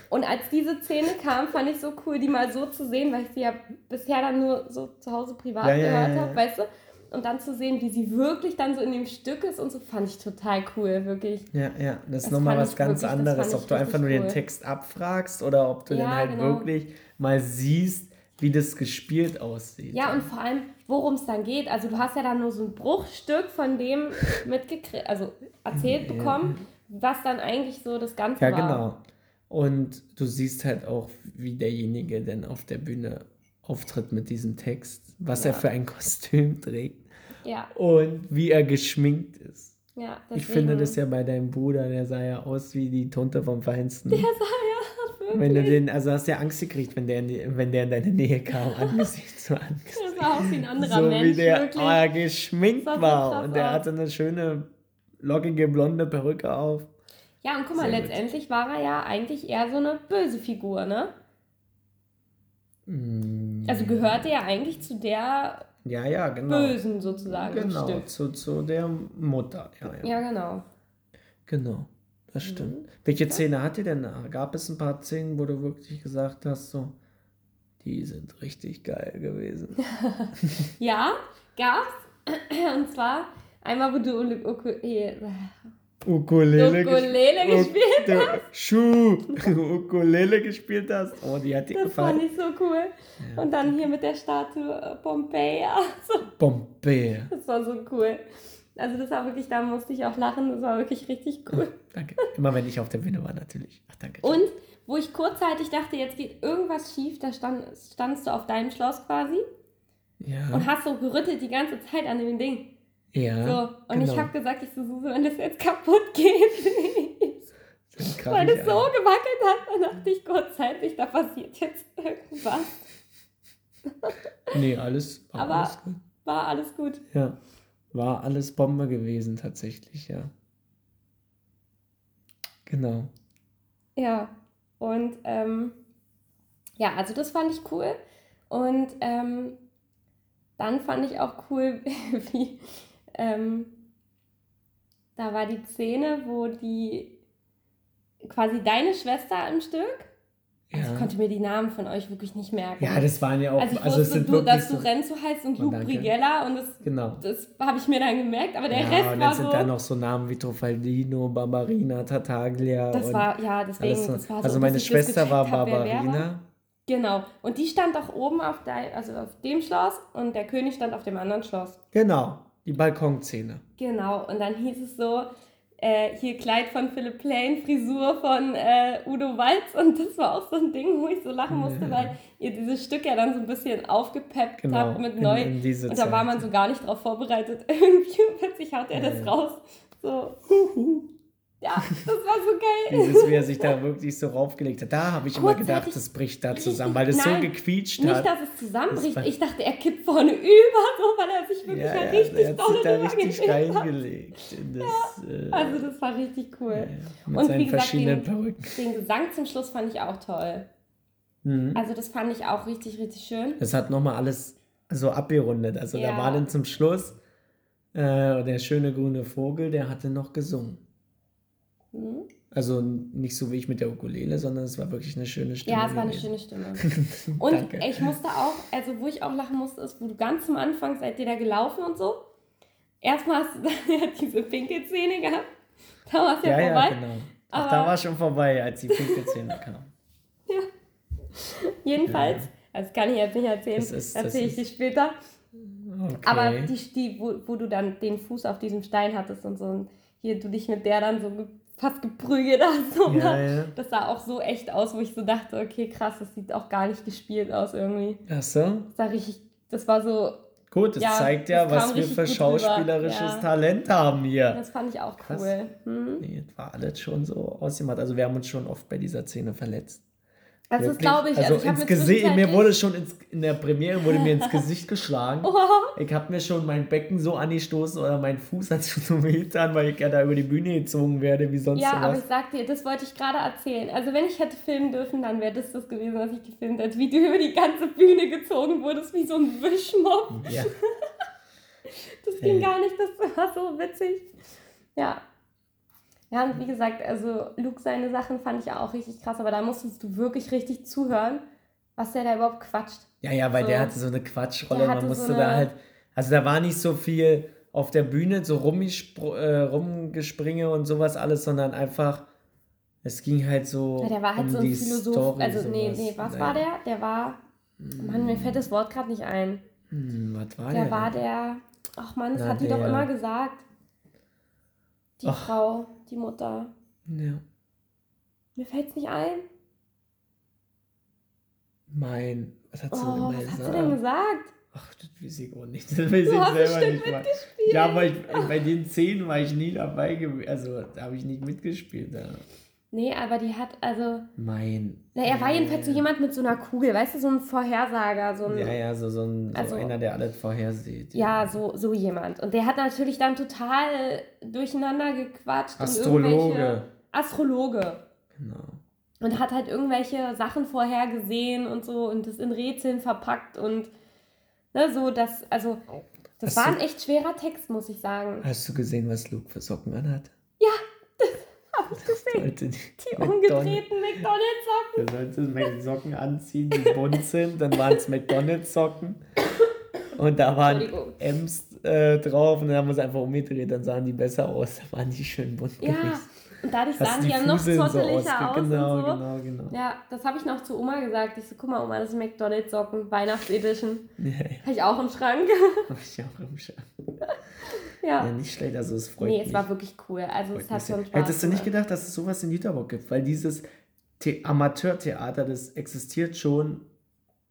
[0.09, 3.23] Und als diese Szene kam, fand ich so cool, die mal so zu sehen, weil
[3.23, 3.53] ich sie ja
[3.89, 6.21] bisher dann nur so zu Hause privat Ja, gehört ja, ja.
[6.21, 6.63] habe, weißt du?
[7.11, 9.79] Und dann zu sehen, wie sie wirklich dann so in dem Stück ist und so,
[9.79, 11.41] fand ich total cool, wirklich.
[11.53, 13.53] Ja, ja, das ist nochmal was ganz wirklich- anderes.
[13.53, 14.33] Ob du einfach nur richtig den cool.
[14.33, 16.43] Text abfragst oder ob du dann halt genau.
[16.43, 16.87] wirklich
[17.19, 19.93] mal siehst, wie das gespielt aussieht.
[19.93, 21.67] Ja, und vor allem, worum es dann geht.
[21.67, 24.07] Also du hast ja dann nur so ein Bruchstück von dem
[24.47, 25.31] mitgekriegt, also
[25.63, 26.13] erzählt Ja.
[26.13, 26.57] bekommen,
[26.89, 28.57] was dann eigentlich so das Ganze Ja, war.
[28.61, 28.97] genau.
[29.49, 33.25] Und du siehst halt auch, wie derjenige denn auf der Bühne
[33.61, 35.57] auftritt mit diesem Text, was er Ja.
[35.59, 37.07] für ein Kostüm trägt
[37.45, 39.72] Ja, und wie er geschminkt ist.
[39.95, 40.17] Ja.
[40.29, 43.43] Ich finde deswegen- das ja bei deinem Bruder, der sah ja aus wie die Tonte
[43.43, 44.09] vom Feinsten.
[44.09, 44.29] Der sah ja
[45.19, 45.39] wirklich.
[45.39, 47.83] Wenn du den, also hast du ja Angst gekriegt, wenn der in, die, wenn der
[47.83, 49.97] in deine Nähe kam, angesichts zu Der Angesicht.
[50.19, 51.83] sah aus wie ein anderer So Mensch, wie der wirklich.
[51.83, 53.31] ah, geschminkt so war.
[53.31, 54.67] krass Und der hatte eine schöne,
[55.19, 56.81] lockige, blonde Perücke auf.
[57.45, 58.09] Ja, und guck mal, Sehr gut.
[58.09, 61.09] letztendlich war er ja eigentlich eher so eine böse Figur, ne?
[62.85, 66.57] Mm, Also gehörte er eigentlich zu der Ja, ja, genau.
[66.57, 67.55] Bösen sozusagen.
[67.55, 69.69] Genau, zu, zu der Mutter.
[69.81, 70.05] Ja, ja.
[70.05, 70.63] Ja, genau.
[71.45, 71.85] Genau,
[72.31, 72.87] das stimmt.
[73.03, 74.07] Welche Szene hat dir denn?
[74.31, 76.93] Gab es ein paar Szenen, wo du wirklich gesagt hast, so,
[77.83, 79.75] die sind richtig geil gewesen?
[80.79, 81.13] Ja,
[81.57, 81.89] gab's.
[82.75, 83.27] Und zwar
[83.61, 84.23] einmal, wo du
[84.81, 85.17] eh,
[86.05, 89.17] Ukulele, Ukulele ges- gespielt Du- Schuh,
[89.75, 91.13] Ukulele gespielt hast.
[91.23, 92.31] Oh, die hat dir Das fand gefallen.
[92.31, 92.83] ich so cool.
[93.41, 95.75] Und dann hier mit der Statue äh, Pompeia.
[96.07, 97.21] So, Bombay.
[97.29, 98.19] das war so cool.
[98.75, 100.49] Also das war wirklich, da musste ich auch lachen.
[100.51, 101.71] Das war wirklich richtig cool.
[101.93, 102.15] Danke.
[102.35, 103.81] Immer wenn ich auf der Bühne war, natürlich.
[103.91, 104.21] Ach, danke.
[104.21, 104.41] Und
[104.87, 109.05] wo ich kurzzeitig dachte, jetzt geht irgendwas schief, da stand, standst du auf deinem Schloss
[109.05, 109.37] quasi
[110.19, 110.49] ja.
[110.53, 112.72] und hast so gerüttelt die ganze Zeit an dem Ding.
[113.13, 113.45] Ja.
[113.45, 114.21] So, und ich genau.
[114.23, 116.33] habe gesagt, ich so, Suse, wenn das jetzt kaputt geht,
[118.17, 118.91] krach weil ich es so ein.
[118.91, 122.65] gewackelt hat, dann dachte ich kurzzeitig, da passiert jetzt irgendwas.
[124.55, 125.95] Nee, alles war Aber- alles gut.
[126.25, 127.01] War alles gut.
[127.13, 127.37] Ja.
[127.91, 130.23] War alles Bombe gewesen, tatsächlich, ja.
[132.65, 133.03] Genau.
[133.95, 134.29] Ja,
[134.79, 135.73] und ähm,
[136.77, 137.93] ja, also das fand ich cool.
[138.49, 139.57] Und ähm,
[140.57, 141.81] dann fand ich auch cool,
[142.31, 142.57] wie
[143.17, 143.65] ähm,
[145.15, 147.11] da war die Szene, wo die
[148.29, 149.81] quasi deine Schwester im Stück,
[150.71, 150.93] also Ja.
[150.93, 152.83] ich konnte mir die Namen von euch wirklich nicht merken.
[152.83, 153.61] Ja, das waren ja auch.
[153.61, 155.85] also ich also es wusste, du, dass du so, Renzo heißt und Oh, Luke.
[155.85, 157.17] Brigella und das, Genau.
[157.21, 159.51] das habe ich mir dann gemerkt, aber der ja, Rest und war dann sind so.
[159.51, 162.91] da noch so Namen wie Trofaldino, Barbarina, Tartaglia.
[162.91, 164.13] das war, ja, deswegen, so.
[164.13, 166.03] das war so, also meine Schwester war gecheckt hab, wer wer war.
[166.03, 166.39] Barbarina.
[166.87, 167.23] Genau.
[167.43, 170.93] Und die stand auch oben auf, dein, also auf dem Schloss und der König stand
[170.93, 171.79] auf dem anderen Schloss.
[171.91, 172.39] Genau.
[172.65, 173.59] Die Balkonszene.
[173.77, 174.25] Genau.
[174.27, 175.23] Und dann hieß es so,
[175.77, 179.75] äh, hier Kleid von Philipp Plain, Frisur von äh, Udo Walz.
[179.77, 181.91] Und das war auch so ein Ding, wo ich so lachen musste, Ja.
[181.91, 184.77] weil ihr dieses Stück ja dann so ein bisschen aufgepeppt Genau.
[184.77, 185.41] habt mit in, neu.
[185.41, 187.65] in diese und da war man so gar nicht drauf vorbereitet.
[187.67, 189.31] Irgendwie plötzlich haut er Ja, das ja.
[189.31, 189.51] raus.
[190.01, 190.35] So.
[191.63, 192.99] Ja, das war so geil.
[193.07, 194.91] Dieses, wie er sich da wirklich so raufgelegt hat.
[194.91, 198.25] Da habe ich immer gedacht, das bricht da zusammen, weil das so gequietscht Nicht, hat.
[198.25, 199.15] dass es zusammenbricht.
[199.15, 202.09] Das Ich dachte, er kippt vorne über, so, weil er sich wirklich Ja, ja, ja,
[202.11, 204.39] richtig er hat sich da richtig reingelegt
[204.75, 206.71] das, äh, Also das war richtig cool.
[206.73, 206.87] ja, ja,
[207.27, 208.65] mit Und seinen wie gesagt, verschiedenen den- Perücken.
[208.77, 210.65] Den Gesang zum Schluss fand ich auch toll.
[211.43, 211.71] Mhm.
[211.75, 213.53] Also das fand ich auch richtig, richtig schön.
[213.61, 214.57] Das hat nochmal alles
[214.91, 215.77] so abgerundet.
[215.77, 216.17] Also da Ja.
[216.17, 217.13] war dann zum Schluss
[217.93, 220.77] äh, der schöne grüne Vogel, der hatte noch gesungen.
[221.93, 222.23] Mhm.
[222.51, 225.75] Also nicht so wie ich mit der Ukulele, sondern es war wirklich eine schöne Stimme.
[225.77, 226.73] Ja, es war eine schöne Stimme.
[227.39, 230.57] Und ich musste auch, also wo ich auch lachen musste, ist, wo du ganz am
[230.57, 232.13] Anfang seid ihr da gelaufen und so.
[233.01, 235.47] Erstmal hast du dann ja diese Pinkelszene gehabt.
[236.11, 236.89] Da war es ja, Ja, vorbei.
[236.89, 237.13] ja, genau.
[237.49, 239.75] Ach, Aber- da war schon vorbei, als die Pinkelszene kam.
[241.83, 245.11] Jedenfalls, das kann ich jetzt nicht erzählen, Das ist- das erzähle ich dir später.
[246.01, 246.15] Okay.
[246.25, 249.65] Aber die, die wo, wo du dann den Fuß auf diesem Stein hattest und so,
[249.65, 249.89] und
[250.21, 251.29] hier du dich mit der dann so
[251.77, 252.95] fast geprügelt hast.
[252.95, 253.55] So, ja, ne?
[253.57, 253.63] ja.
[253.75, 256.69] Das sah auch so echt aus, wo ich so dachte, okay, krass, das sieht auch
[256.69, 258.17] gar nicht gespielt aus irgendwie.
[258.29, 258.81] Ach so.
[258.87, 260.33] Das war richtig, das war so,
[260.73, 263.39] Gut, das Ja, zeigt ja, das was wir für schauspielerisches.
[263.41, 264.53] Talent haben hier.
[264.53, 265.39] das fand ich auch Krass.
[265.39, 265.69] cool.
[265.83, 266.17] Hm?
[266.19, 267.99] Nee, das war alles schon so ausgemacht.
[267.99, 270.01] Also wir haben uns schon oft bei dieser Szene verletzt.
[270.73, 271.09] Also das Wirklich.
[271.11, 271.37] glaube ich.
[271.37, 274.33] Also, ich hab ins mir Gesicht, mir wurde schon ins, in der Premiere wurde mir
[274.33, 275.41] ins Gesicht geschlagen.
[275.45, 279.23] Oh, Ich habe mir schon mein Becken so angestoßen oder mein Fuß hat schon so
[279.23, 282.23] wehgetan, weil ich ja da über die Bühne gezogen werde, wie sonst ja, aber ich
[282.27, 283.89] sag dir, das wollte ich gerade erzählen.
[283.91, 286.97] Also wenn ich hätte filmen dürfen, dann wäre das das gewesen, was ich gefilmt hätte.
[286.97, 290.43] Wie du über die ganze Bühne gezogen wurdest, wie so ein Wischmob.
[290.49, 290.63] Ja.
[292.25, 292.61] Das ging Hey.
[292.61, 294.21] gar nicht, das war so witzig.
[294.95, 295.21] Ja.
[296.33, 299.61] Ja, und wie gesagt, also Luke seine Sachen fand ich auch richtig krass, aber da
[299.61, 301.39] musstest du wirklich richtig zuhören,
[301.95, 303.01] was der da überhaupt quatscht.
[303.21, 303.67] ja, ja, weil So.
[303.69, 304.87] der hatte so eine Quatschrolle.
[304.87, 305.71] Man musste so da eine- halt.
[306.15, 311.15] Also da war nicht so viel auf der Bühne, so rumgespr- äh, rumgespringe und sowas
[311.17, 312.23] alles, sondern einfach.
[313.03, 314.01] Es ging halt so.
[314.03, 315.13] Ja, der war halt um so ein Philosoph.
[315.13, 315.97] Story, also, nee, sowas.
[315.99, 316.45] nee, was Naja.
[316.45, 316.67] war der?
[316.85, 317.33] Der war.
[317.77, 319.61] Mann, mir fällt das Wort gerade nicht ein.
[319.89, 320.91] Hm, was war Der der?
[320.91, 321.55] war der.
[321.97, 323.57] Ach Mann, das Na, hat die doch der- immer gesagt.
[325.21, 325.45] Die Ach.
[325.45, 326.73] Frau, die Mutter.
[327.07, 327.33] Ja.
[328.55, 329.39] Mir fällt's nicht ein.
[331.87, 332.53] Mein.
[332.71, 333.75] Was hat sie Oh, denn was hast du gesagt?
[333.77, 334.53] denn gesagt?
[334.75, 335.89] Ach, das weiß ich auch nicht.
[335.97, 337.25] Das weiß ich Du hast selber bestimmt nicht mal.
[337.71, 338.13] Ja, aber ich,
[338.47, 340.47] bei den Szenen war ich nie dabei gewesen.
[340.49, 342.13] Also, da habe ich nicht mitgespielt.
[342.13, 342.29] Ja.
[342.95, 344.21] Nee, aber die hat, also.
[344.35, 345.03] Mein.
[345.15, 348.35] Na, er war jedenfalls so jemand mit so einer Kugel, weißt du, so ein Vorhersager,
[348.35, 348.59] so ein.
[348.59, 351.11] Ja, ja, so, so, ein, so Also- einer, der alles vorhersieht.
[351.15, 352.39] Ja, so, so jemand.
[352.39, 355.81] Und der hat natürlich dann total durcheinander gequatscht.
[355.81, 356.83] Astrologe.
[357.11, 358.03] Astrologe.
[358.37, 358.63] Genau.
[359.21, 363.87] Und hat halt irgendwelche Sachen vorhergesehen und so und das in Rätseln verpackt und
[364.75, 365.77] ne, so, das, also,
[366.39, 368.41] das Hast war du- ein echt schwerer Text, muss ich sagen.
[368.43, 370.29] Hast du gesehen, was Luke für Socken anhat?
[372.33, 374.97] Sollte die, Die umgedrehten McDonalds-Socken.
[374.97, 377.59] Er sollte Mac- Socken anziehen, die bunt sind.
[377.61, 379.15] Dann waren es McDonalds-Socken.
[380.17, 380.81] Und da waren.
[381.19, 383.69] Ems äh, drauf und dann haben wir es einfach umgedreht.
[383.71, 384.79] Dann sahen die besser aus.
[384.91, 386.19] Da waren die schön bunt Ja, gewesen.
[386.63, 389.11] und dadurch sahen du die ja noch so zotteliger ausge- aus Genau, und so.
[389.13, 389.63] genau, genau.
[389.73, 391.37] Ja, das habe ich noch zu Oma gesagt.
[391.37, 394.07] Ich so, guck mal, Oma, das sind McDonalds-Socken, Weihnachtsedition.
[394.19, 394.61] Ja, ja.
[394.61, 395.49] Habe ich auch im Schrank.
[395.89, 396.77] Hab ich auch im Schirm.
[398.03, 398.25] ja.
[398.25, 398.75] Ja, nicht schlecht.
[398.75, 399.47] Also es freut nee, mich.
[399.47, 400.21] es war wirklich cool.
[400.21, 400.95] Also es Freut hat mich sehr.
[400.97, 403.09] schon Spaß Hättest du nicht gedacht, dass es sowas in Jüterbock gibt?
[403.09, 403.63] Weil dieses
[404.21, 406.81] The Amateurtheater, das existiert schon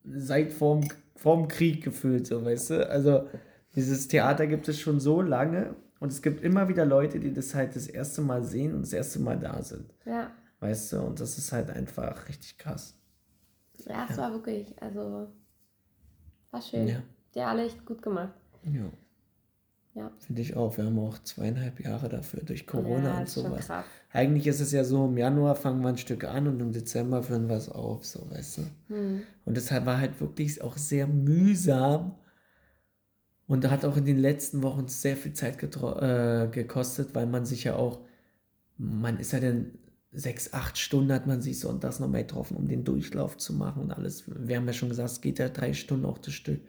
[0.04, 2.88] seit vorm, vorm Krieg gefühlt, so weißt du?
[2.90, 3.28] Also
[3.74, 7.54] dieses Theater gibt es schon so lange und es gibt immer wieder Leute, die das
[7.54, 11.00] halt das erste Mal sehen und das erste Mal da sind, Ja, weißt du?
[11.00, 12.94] Und das ist halt einfach richtig krass.
[13.86, 15.28] ja, es war wirklich, also
[16.50, 16.88] war schön.
[16.88, 17.02] Ja.
[17.34, 18.34] Die alle echt gut gemacht.
[18.64, 18.90] Ja.
[19.94, 20.10] Ja.
[20.18, 20.76] Finde ich auch.
[20.76, 23.68] Wir haben auch zweieinhalb Jahre dafür durch Corona ja, und sowas.
[24.10, 27.22] Eigentlich ist es ja so, im Januar fangen wir ein Stück an und im Dezember
[27.22, 28.62] führen wir es auf, so weißt du.
[28.88, 29.22] Hm.
[29.44, 32.14] Und deshalb war halt wirklich auch sehr mühsam
[33.46, 37.64] und hat auch in den letzten Wochen sehr viel Zeit äh, gekostet, weil man sich
[37.64, 38.00] ja auch,
[38.78, 39.72] man ist ja dann
[40.10, 43.92] sechs, acht Stunden hat man sich sonntags nochmal getroffen, um den Durchlauf zu machen und
[43.92, 44.24] alles.
[44.26, 46.60] Wir haben ja schon gesagt, es geht ja drei Stunden auch das Stück.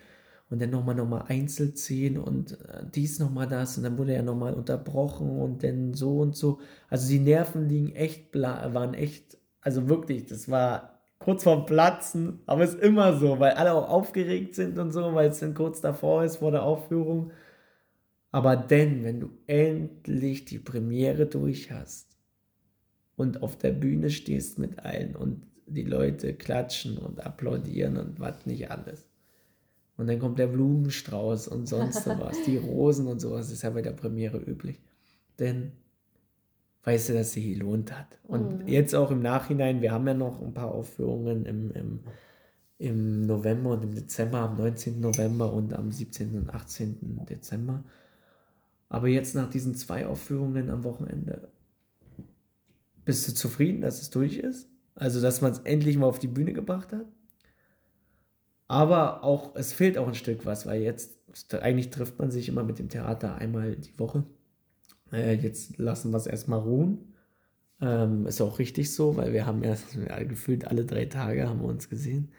[0.53, 4.21] Und dann nochmal nochmal einzeln ziehen und äh, dies nochmal das und dann wurde er
[4.21, 6.59] nochmal unterbrochen und dann so und so.
[6.91, 12.63] Also die Nerven liegen echt, waren echt, also wirklich, das war kurz vorm Platzen, aber
[12.63, 15.81] es ist immer so, weil alle auch aufgeregt sind und so, weil es dann kurz
[15.81, 17.31] davor ist vor der Aufführung.
[18.29, 22.15] Aber denn, wenn du endlich die Premiere durch hast
[23.15, 28.45] und auf der Bühne stehst mit allen und die Leute klatschen und applaudieren und was
[28.45, 29.12] nicht alles.
[29.97, 33.81] Und dann kommt der Blumenstrauß und sonst was, die Rosen und sowas, ist ja bei
[33.81, 34.79] der Premiere üblich.
[35.39, 35.71] Denn
[36.83, 38.17] weißt du, dass sie gelohnt hat.
[38.23, 38.67] Und Mhm.
[38.67, 41.99] jetzt auch im Nachhinein, wir haben ja noch ein paar Aufführungen im, im,
[42.77, 44.99] im November und im Dezember, am 19.
[44.99, 46.37] November und am 17.
[46.37, 47.21] und 18.
[47.29, 47.83] Dezember.
[48.89, 51.47] Aber jetzt nach diesen zwei Aufführungen am Wochenende,
[53.05, 54.69] bist du zufrieden, dass es durch ist?
[54.95, 57.05] Also, dass man es endlich mal auf die Bühne gebracht hat?
[58.67, 61.17] Aber auch, es fehlt auch ein Stück was, weil jetzt,
[61.61, 64.23] eigentlich trifft man sich immer mit dem Theater einmal die Woche.
[65.11, 67.13] Äh, jetzt lassen wir es erstmal ruhen.
[67.81, 69.75] Ähm, ist auch richtig so, weil wir haben ja,
[70.09, 72.31] ja gefühlt alle drei Tage haben wir uns gesehen.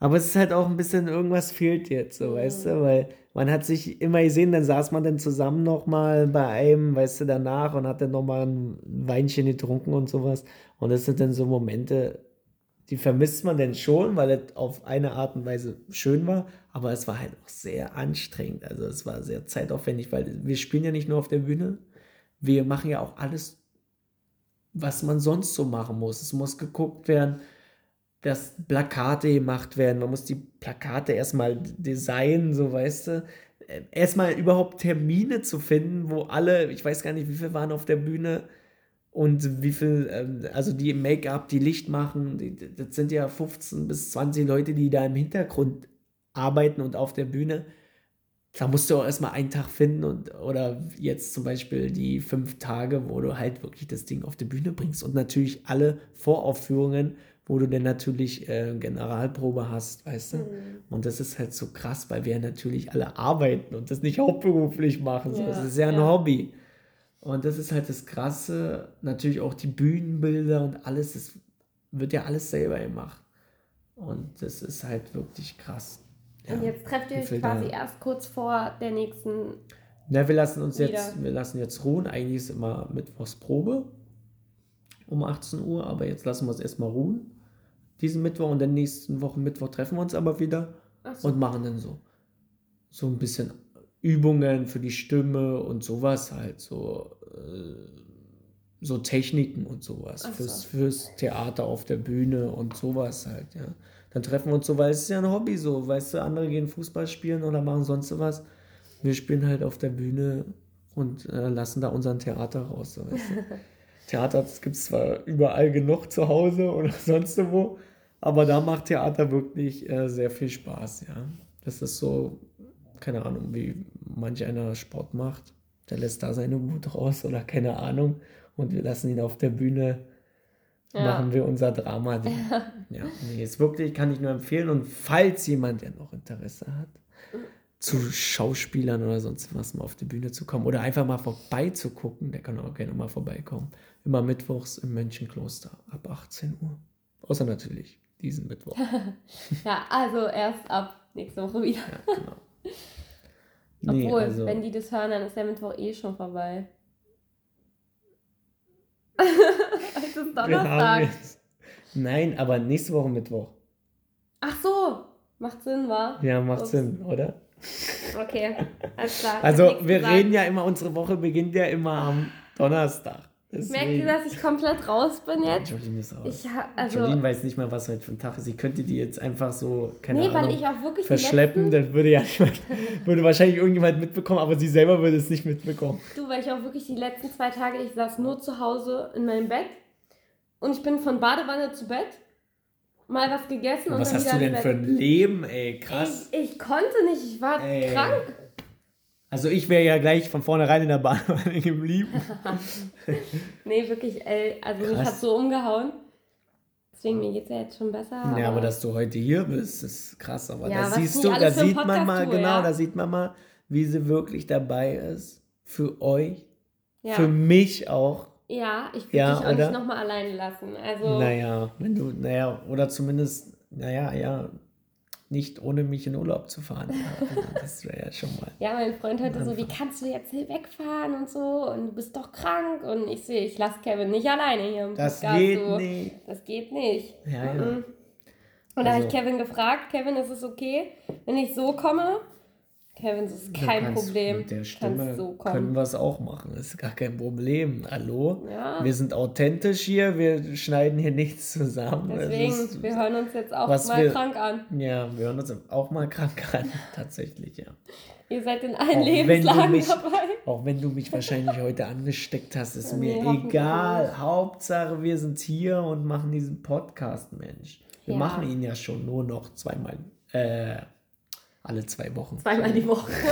[0.00, 3.50] Aber es ist halt auch ein bisschen, irgendwas fehlt jetzt, so, weißt du, weil man
[3.50, 7.74] hat sich immer gesehen, dann saß man dann zusammen nochmal bei einem, weißt du, danach
[7.74, 10.44] und hat dann nochmal ein Weinchen getrunken und sowas.
[10.78, 12.20] Und das sind dann so Momente,
[12.90, 16.92] die vermisst man denn schon, weil es auf eine Art und Weise schön war, aber
[16.92, 18.64] es war halt auch sehr anstrengend.
[18.64, 21.78] Also es war sehr zeitaufwendig, weil wir spielen ja nicht nur auf der Bühne,
[22.40, 23.58] wir machen ja auch alles,
[24.72, 26.22] was man sonst so machen muss.
[26.22, 27.40] Es muss geguckt werden,
[28.22, 29.98] dass Plakate gemacht werden.
[29.98, 33.24] Man muss die Plakate erstmal designen, so weißt du.
[33.68, 37.72] Äh, Erstmal überhaupt Termine zu finden, wo alle, ich weiß gar nicht, wie viele waren
[37.72, 38.48] auf der Bühne
[39.10, 43.88] und wie viel, ähm, also die Make-up, die Licht machen, die, das sind ja 15
[43.88, 45.88] bis 20 Leute, die da im Hintergrund
[46.34, 47.66] arbeiten und auf der Bühne.
[48.52, 52.58] Da musst du auch erstmal einen Tag finden und oder jetzt zum Beispiel die fünf
[52.58, 57.16] Tage, wo du halt wirklich das Ding auf die Bühne bringst und natürlich alle Voraufführungen,
[57.46, 60.38] wo du dann natürlich äh, Generalprobe hast, weißt du?
[60.90, 65.00] Und das ist halt so krass, weil wir natürlich alle arbeiten und das nicht hauptberuflich
[65.00, 65.34] machen.
[65.34, 65.42] So.
[65.42, 66.06] Ja, Das ist ja ein ja.
[66.06, 66.52] Hobby.
[67.20, 71.32] Und das ist halt das Krasse, natürlich auch die Bühnenbilder und alles, das
[71.90, 73.22] wird ja alles selber gemacht.
[73.96, 76.00] Und das ist halt wirklich krass.
[76.46, 76.54] Ja.
[76.54, 79.54] Und jetzt trefft ihr euch quasi da- erst kurz vor der nächsten.
[80.08, 80.90] Na, wir lassen uns Wieder.
[80.90, 82.06] jetzt, wir lassen jetzt ruhen.
[82.06, 83.84] Eigentlich ist immer Mittwochsprobe
[85.06, 87.32] um 18 Uhr, aber jetzt lassen wir es erstmal ruhen.
[88.00, 90.74] Diesen Mittwoch und den nächsten Wochen Mittwoch treffen wir uns aber wieder
[91.16, 91.28] so.
[91.28, 91.98] und machen dann so,
[92.90, 93.50] so ein bisschen
[94.02, 97.74] Übungen für die Stimme und sowas halt, so, äh,
[98.80, 100.30] so Techniken und sowas so.
[100.30, 103.74] fürs, fürs Theater auf der Bühne und sowas halt, ja.
[104.10, 106.48] Dann treffen wir uns so, weil es ist ja ein Hobby so, weißt du, andere
[106.48, 108.42] gehen Fußball spielen oder machen sonst was.
[109.02, 110.46] Wir spielen halt auf der Bühne
[110.94, 113.56] und äh, lassen da unseren Theater raus, so, weißt du.
[114.08, 117.78] Theater gibt es zwar überall genug zu Hause oder sonst wo,
[118.20, 121.28] aber da macht Theater wirklich äh, sehr viel Spaß, ja.
[121.64, 122.38] Das ist so,
[123.00, 125.54] keine Ahnung, wie manch einer Sport macht.
[125.90, 128.20] Der lässt da seine Wut raus oder keine Ahnung.
[128.56, 130.00] und wir lassen ihn auf der Bühne,
[130.92, 131.02] Ja.
[131.04, 132.20] machen wir unser Drama.
[132.90, 134.68] ja, nee, ist wirklich, kann ich nur empfehlen.
[134.68, 136.88] Und falls jemand, der noch Interesse hat,
[137.78, 142.32] zu Schauspielern oder sonst was mal auf die Bühne zu kommen oder einfach mal vorbeizugucken,
[142.32, 143.68] der kann auch gerne mal vorbeikommen.
[144.04, 146.78] Immer mittwochs im Mönchenkloster ab 18 Uhr.
[147.22, 148.76] Außer natürlich diesen Mittwoch.
[149.64, 151.78] Ja, also erst ab nächste Woche wieder.
[151.78, 152.32] Ja, genau.
[153.80, 156.66] Nee, Obwohl, also, wenn die das hören, dann ist der Mittwoch eh schon vorbei.
[159.16, 161.08] es ist Donnerstag.
[161.94, 163.48] nein, aber nächste Woche Mittwoch.
[164.40, 165.04] Ach so,
[165.38, 166.18] macht Sinn, wa?
[166.22, 166.70] Ja, macht Ups.
[166.72, 167.34] Sinn, oder?
[168.20, 168.56] Okay,
[168.96, 169.44] alles klar.
[169.44, 170.14] Also, wir gesagt.
[170.14, 173.27] reden ja immer, unsere Woche beginnt ja immer am Donnerstag.
[173.50, 174.00] Merkt Deswegen.
[174.00, 175.70] ihr, dass ich komplett raus bin jetzt?
[175.70, 176.44] Jolene ist raus.
[176.44, 178.44] Ich also, Jolene weiß nicht mal, was heute für ein Tag ist.
[178.44, 181.70] Sie könnte die jetzt einfach so, keine nee, Ahnung, weil ich auch wirklich die verschleppen.
[181.70, 182.60] Dann würde ja niemand,
[183.06, 185.98] würde wahrscheinlich irgendjemand mitbekommen, aber sie selber würde es nicht mitbekommen.
[186.14, 189.24] du, weil ich auch wirklich die letzten zwei Tage, ich saß nur zu Hause in
[189.24, 189.66] meinem Bett
[190.60, 192.08] und ich bin von Badewanne zu Bett,
[193.06, 195.80] mal was gegessen und Was dann hast du denn für ein Leben, ey?
[195.80, 196.28] Krass.
[196.32, 197.94] Ich, ich konnte nicht, ich war Ey.
[197.94, 198.34] krank.
[199.30, 202.08] Also ich wäre ja gleich von vornherein in der Badewanne geblieben.
[203.64, 205.06] Nee, wirklich, ey, also mich Krass.
[205.08, 205.92] hat so umgehauen.
[206.92, 208.34] Deswegen, mir geht's ja jetzt schon besser.
[208.38, 210.50] Ja, aber dass du heute hier bist, ist krass.
[210.50, 212.62] Aber Ja, da siehst du, da sieht man mal, tue, genau, ja.
[212.62, 213.34] da sieht man mal,
[213.68, 215.42] wie sie wirklich dabei ist.
[215.64, 216.44] Für euch,
[217.02, 217.12] ja.
[217.14, 218.28] für mich auch.
[218.48, 219.70] ja, ich will Ja, dich auch oder?
[219.70, 220.74] nicht nochmal alleine lassen.
[220.76, 224.48] Also, Naja, wenn du, naja, oder zumindest, naja, ja,
[225.30, 226.88] nicht ohne mich in Urlaub zu fahren.
[227.20, 228.50] Also das wäre ja schon mal.
[228.58, 231.92] ja, mein Freund heute so, wie kannst du jetzt hier wegfahren und so und du
[231.92, 235.38] bist doch krank und ich sehe, ich lasse Kevin nicht alleine hier im Das Podcast.
[235.38, 235.76] geht so.
[235.76, 236.14] nicht.
[236.26, 237.14] Das geht nicht.
[237.26, 237.54] Ja, ja.
[237.54, 237.84] Mhm.
[238.74, 240.92] Und da habe ich Also- Kevin gefragt, Kevin, ist es okay,
[241.26, 242.20] wenn ich so komme?
[243.00, 244.38] Kevin, das ist kein kannst Problem.
[244.38, 245.74] Mit der Kannst Stimme so können kommen.
[245.76, 246.52] wir es auch machen.
[246.56, 247.86] Das ist gar kein Problem.
[247.90, 248.46] Hallo?
[248.50, 248.82] Ja.
[248.82, 252.12] Wir sind authentisch hier, wir schneiden hier nichts zusammen.
[252.18, 254.60] Deswegen, ist- wir hören uns jetzt auch mal wir- krank an.
[254.78, 257.66] Ja, wir hören uns auch mal krank an, tatsächlich, ja.
[258.30, 260.10] Ihr seid in allen Auch Lebenslagen mich- dabei.
[260.44, 264.18] Auch wenn du mich wahrscheinlich heute angesteckt hast, ist Nee, mir egal.
[264.18, 267.80] Hauptsache, wir sind hier und machen diesen Podcast, Mensch.
[268.04, 268.18] Wir Ja.
[268.18, 269.98] machen ihn ja schon nur noch zweimal,
[270.32, 270.76] äh,
[271.68, 272.38] alle zwei Wochen.
[272.38, 273.10] Zweimal die Woche.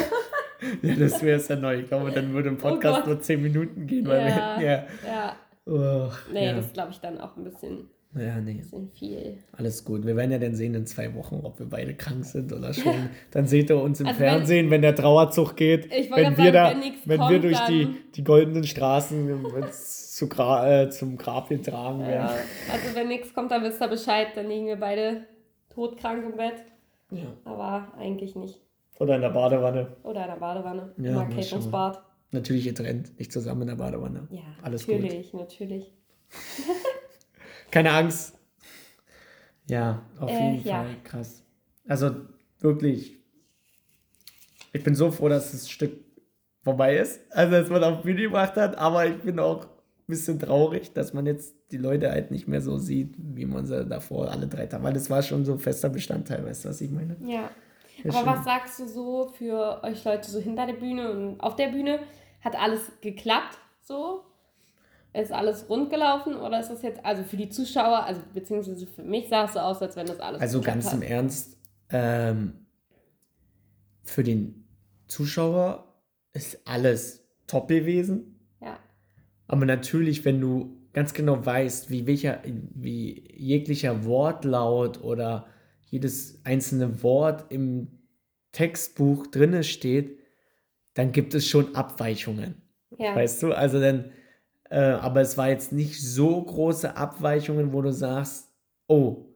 [0.81, 1.81] Ja, das wäre es ja neu.
[1.81, 4.57] Ich glaube, dann würde ein Podcast Oh nur zehn Minuten gehen, weil Ja.
[4.59, 4.85] wir, ja.
[5.07, 5.37] Ja.
[5.67, 6.55] Oh, Nee, ja.
[6.55, 8.55] das glaube ich dann auch ein bisschen, ja, nee.
[8.55, 9.37] bisschen viel.
[9.53, 10.07] Alles gut.
[10.07, 12.95] Wir werden ja dann sehen in zwei Wochen, ob wir beide krank sind oder schon.
[13.33, 15.93] Dann seht ihr uns im Also wenn- Fernsehen, wenn der Trauerzug geht.
[15.93, 18.65] Ich wollte wenn wir da, sagen, wenn nichts wenn wir kommt, durch die, die goldenen
[18.65, 22.07] Straßen zu Gra äh, zum Grab getragen Ja.
[22.09, 22.37] werden.
[22.73, 24.29] Also wenn nichts kommt, dann wisst ihr Bescheid.
[24.35, 25.27] Dann liegen wir beide
[25.75, 26.55] todkrank im Bett.
[27.11, 27.27] Ja.
[27.45, 28.61] Aber eigentlich nicht.
[28.99, 29.97] Oder in der Badewanne.
[30.03, 30.95] Oder in der Badewanne.
[30.99, 32.03] Ja, Im Erkältungsbad.
[32.33, 34.27] Natürlich getrennt, nicht zusammen in der Badewanne.
[34.31, 34.97] Ja, Alles gut.
[35.01, 35.93] natürlich, natürlich.
[37.71, 38.37] Keine Angst.
[39.69, 40.83] Ja, auf Äh, jeden ja.
[40.85, 41.45] Fall krass.
[41.87, 42.11] Also
[42.61, 43.17] wirklich,
[44.73, 45.93] ich bin so froh, dass das Stück
[46.63, 47.21] vorbei ist.
[47.31, 49.69] Also, dass man auf Bühne gebracht hat, aber ich bin auch
[50.07, 53.85] bisschen traurig, dass man jetzt die Leute halt nicht mehr so sieht, wie man sie
[53.85, 56.81] davor alle drei Tage, weil das war schon so ein fester Bestandteil, weißt du, was
[56.81, 57.17] ich meine?
[57.25, 57.51] Ja.
[58.05, 58.27] Ja, Aber schön.
[58.27, 62.01] was sagst du so für euch Leute so hinter der Bühne und auf der Bühne?
[62.43, 64.23] Hat alles geklappt so?
[65.15, 69.03] Ist alles rund gelaufen oder ist das jetzt, also für die Zuschauer, also beziehungsweise für
[69.03, 71.09] mich sah es so aus, als wenn das alles Also ganz im hat.
[71.09, 71.57] Ernst,
[71.89, 72.67] ähm,
[74.05, 74.69] für den
[75.09, 75.95] Zuschauer
[76.35, 78.36] ist alles top gewesen.
[79.49, 82.41] Aber natürlich, wenn du ganz genau weißt, wie, welcher,
[82.75, 85.47] wie jeglicher Wortlaut oder
[85.83, 87.89] jedes einzelne Wort im
[88.53, 90.19] Textbuch drinne steht,
[90.95, 92.63] dann gibt es schon Abweichungen.
[92.99, 93.15] ja.
[93.15, 93.53] Weißt du?
[93.53, 94.11] Also dann,
[94.71, 98.51] äh, aber es war jetzt nicht so große Abweichungen, wo du sagst,
[98.89, 99.27] oh,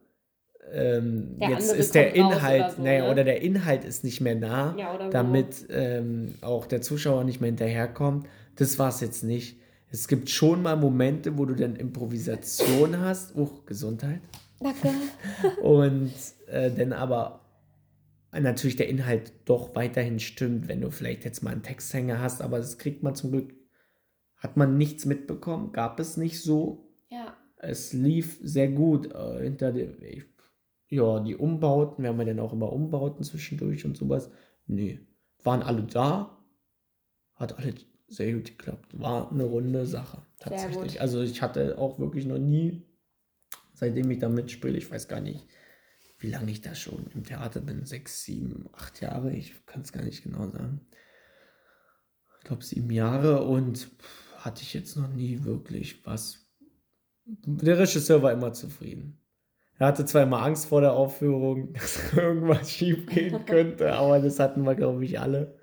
[0.73, 3.11] ähm, jetzt ist der Inhalt, oder so, naja, ne?
[3.11, 7.49] oder der Inhalt ist nicht mehr da, Ja, damit ähm, auch der Zuschauer nicht mehr
[7.49, 8.27] hinterherkommt.
[8.55, 9.60] Das war es jetzt nicht.
[9.91, 13.35] Es gibt schon mal Momente, wo du dann Improvisation hast.
[13.35, 14.21] Uch, Gesundheit.
[14.59, 14.93] Danke.
[15.61, 16.13] Und
[16.47, 17.41] äh, dann aber
[18.31, 22.57] natürlich der Inhalt doch weiterhin stimmt, wenn du vielleicht jetzt mal einen Texthänger hast, aber
[22.59, 23.53] das kriegt man zum Glück,
[24.37, 26.87] hat man nichts mitbekommen, gab es nicht so.
[27.09, 29.89] Ja, Es lief sehr gut äh, hinter der,
[30.87, 34.31] ja, die Umbauten, wir haben ja dann auch immer Umbauten zwischendurch und sowas.
[34.67, 35.01] Nee,
[35.43, 36.37] waren alle da,
[37.35, 37.73] hat alle
[38.11, 38.99] sehr gut geklappt.
[38.99, 40.99] War eine runde Sache, tatsächlich.
[40.99, 42.83] Also ich hatte auch wirklich noch nie,
[43.73, 45.47] seitdem ich da mitspiele, ich weiß gar nicht,
[46.19, 49.91] wie lange ich da schon im Theater bin, sechs, sieben, acht Jahre, ich kann es
[49.91, 50.81] gar nicht genau sagen.
[52.39, 53.89] Ich glaube sieben Jahre und
[54.37, 56.51] hatte ich jetzt noch nie wirklich was.
[57.25, 59.19] Der Regisseur war immer zufrieden.
[59.77, 64.39] Er hatte zwar immer Angst vor der Aufführung, dass irgendwas schief gehen könnte, aber das
[64.39, 65.57] hatten wir, glaube ich, alle.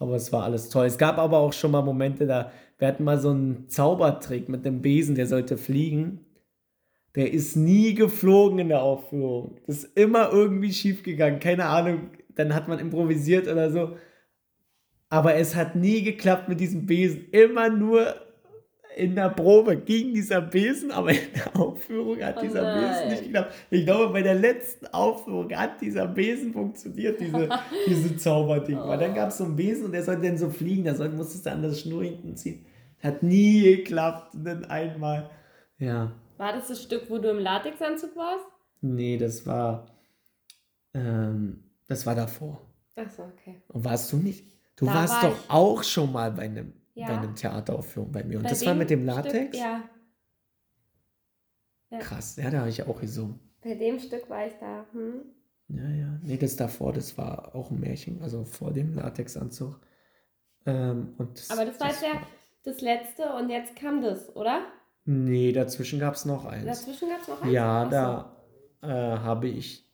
[0.00, 0.86] Aber es war alles toll.
[0.86, 4.64] Es gab aber auch schon mal Momente, da wir hatten mal so einen Zaubertrick mit
[4.64, 6.24] dem Besen, der sollte fliegen.
[7.14, 9.58] Der ist nie geflogen in der Aufführung.
[9.66, 11.38] Das ist immer irgendwie schief gegangen.
[11.38, 12.10] Keine Ahnung.
[12.34, 13.96] Dann hat man improvisiert oder so.
[15.10, 17.28] Aber es hat nie geklappt mit diesem Besen.
[17.32, 18.14] Immer nur
[18.96, 23.08] in der Probe ging dieser Besen, aber in der Aufführung hat Oh dieser Besen nein.
[23.10, 23.54] nicht geklappt.
[23.70, 27.48] Ich glaube, bei der letzten Aufführung hat dieser Besen funktioniert, diese,
[27.86, 28.78] diese Zauberding.
[28.78, 31.08] Weil dann gab es so einen Besen und der sollte dann so fliegen, da soll,
[31.10, 32.66] musstest du an das Schnur hinten ziehen.
[33.02, 35.30] Hat nie geklappt, dann einmal.
[35.78, 38.44] Ja, War das das Stück, wo du im Latexanzug warst?
[38.82, 39.86] nee, das war,
[40.94, 42.60] ähm, das war davor.
[42.96, 43.62] Achso, okay.
[43.68, 44.44] Und warst du nicht?
[44.76, 45.50] Du Da warst war doch ich.
[45.50, 47.08] auch schon mal bei einem, Ja.
[47.08, 48.36] bei einem Theateraufführung bei mir.
[48.38, 49.58] Und Bei das war mit dem Stück- Latex?
[49.58, 49.82] ja,
[51.90, 51.98] Ja.
[51.98, 53.40] Krass, ja, da habe ich auch gesungen.
[53.62, 54.86] bei dem Stück war ich da.
[54.92, 55.22] Hm?
[55.68, 56.18] Ja, ja.
[56.22, 59.80] Nee, das davor, das war auch ein Märchen, also vor dem Latexanzug.
[60.66, 62.20] Ähm, und das, Aber das war jetzt ja
[62.64, 64.66] das letzte und jetzt kam das, oder?
[65.04, 66.66] Nee, dazwischen gab es noch eins.
[66.66, 67.52] Dazwischen gab es noch eins?
[67.52, 68.36] Ja, da
[68.82, 69.90] äh, habe ich,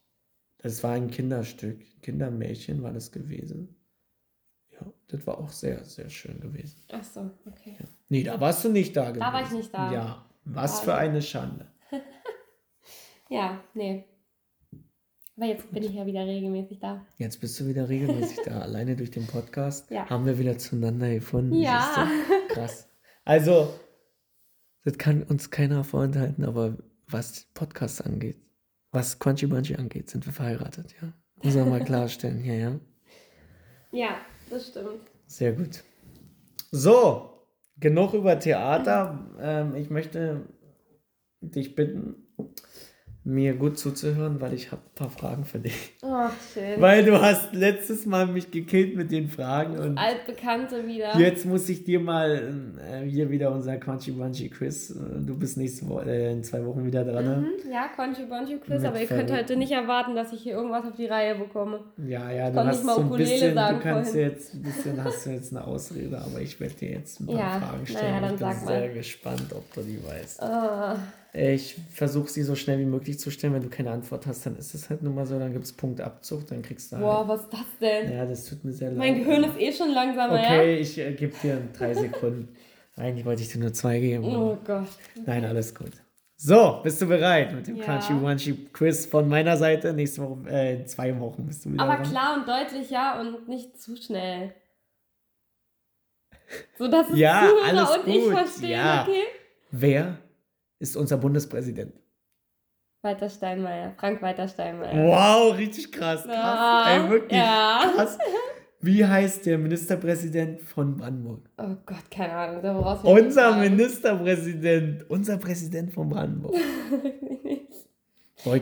[0.59, 3.76] das war ein Kinderstück, Kindermärchen war das gewesen.
[4.81, 6.77] Ja, das war auch sehr, sehr schön gewesen.
[6.93, 7.77] Ach so, okay.
[8.09, 9.21] Nee, da warst du nicht da gewesen.
[9.21, 9.93] Da war ich nicht da.
[9.93, 11.67] Ja, was für eine Schande.
[13.29, 14.05] Ja, nee.
[15.37, 17.05] Aber jetzt bin ich ja wieder regelmäßig da.
[17.19, 18.61] Jetzt bist du wieder regelmäßig da.
[18.61, 20.09] Alleine durch den Podcast Ja.
[20.09, 21.55] haben wir wieder zueinander gefunden.
[21.55, 22.09] Ja.
[22.49, 22.55] Du?
[22.55, 22.89] Krass.
[23.25, 23.75] Also,
[24.85, 28.37] das kann uns keiner vorenthalten, aber was Podcasts angeht,
[28.93, 31.13] was Quanchi Banchi angeht, sind wir verheiratet, ja.
[31.43, 32.81] Muss man mal klarstellen hier, ja.
[33.91, 34.17] Ja,
[34.51, 35.01] das stimmt.
[35.27, 35.83] Sehr gut.
[36.71, 37.31] So,
[37.79, 39.19] genug über Theater.
[39.41, 40.47] Ähm, ich möchte
[41.41, 42.15] dich bitten,
[43.29, 45.95] mir gut zuzuhören, weil ich habe ein paar Fragen für dich.
[46.03, 46.81] Oh, schön.
[46.81, 51.19] Weil du hast letztes Mal mich gekillt mit den Fragen und Altbekannte wieder.
[51.19, 54.91] jetzt muss ich dir mal äh, hier wieder unser Quanchi Bunchi Quiz.
[54.91, 54.95] Äh,
[55.27, 57.25] Du bist nächste Woche, äh, in zwei Wochen wieder dran.
[57.25, 57.37] ne?
[57.65, 60.55] Mhm, ja, Conchu Bonchu Quiz, Mit aber ihr könnt heute nicht erwarten, dass ich hier
[60.55, 61.81] irgendwas auf die Reihe bekomme.
[62.07, 64.31] Ja, ja, du konnte hast nicht mal so ein Ukulele bisschen, sagen du kannst vorhin.
[64.31, 67.35] jetzt ein bisschen, hast du jetzt eine Ausrede, aber ich werde dir jetzt ein paar
[67.37, 68.13] Ja, Fragen naja, stellen.
[68.15, 68.67] dann ich bin sag mal.
[68.69, 70.43] sehr gespannt, ob du die weißt.
[70.43, 70.97] Ah,
[71.39, 73.53] Ich versuche sie so schnell wie möglich zu stellen.
[73.53, 75.73] Wenn du keine Antwort hast, dann ist es halt nur mal so, dann gibt es
[75.75, 77.29] Punktabzug, dann kriegst du boah, halt.
[77.29, 78.13] was ist das denn?
[78.13, 78.97] Ja, das tut mir sehr leid.
[78.99, 82.49] mein Gehirn ist eh schon langsamer, Okay, ich äh, gebe dir drei Sekunden.
[82.97, 84.25] Eigentlich wollte ich dir nur zwei geben.
[84.25, 84.37] ja?
[84.39, 84.89] Oh Gott.
[85.27, 85.91] Nein, alles gut.
[86.39, 87.85] So, bist du bereit mit dem Ja.
[87.85, 89.93] Crunchy Wunchy Quiz von meiner Seite?
[89.93, 92.11] Nächste Woche, äh, in zwei Wochen bist du wieder Aber dran.
[92.11, 94.55] klar und deutlich, ja, und nicht zu schnell.
[96.79, 99.03] So dass es Ja, Zuhörer alles und ich gut, verstehen, ja.
[99.03, 99.23] okay?
[99.71, 100.19] Wer
[100.79, 101.93] ist unser Bundespräsident?
[103.03, 104.95] Walter Steinmeier, Frank Walter Steinmeier.
[105.07, 106.25] Wow, richtig krass.
[106.25, 106.35] Krass.
[106.35, 107.93] Ja, Ey, wirklich ja.
[107.95, 108.19] krass.
[108.81, 111.49] Wie heißt der Ministerpräsident von Brandenburg?
[111.59, 113.57] Oh Gott, keine Ahnung, da brauchst du mich nicht Unser.
[113.57, 115.11] Ministerpräsident.
[115.11, 116.55] Unser Präsident von Brandenburg.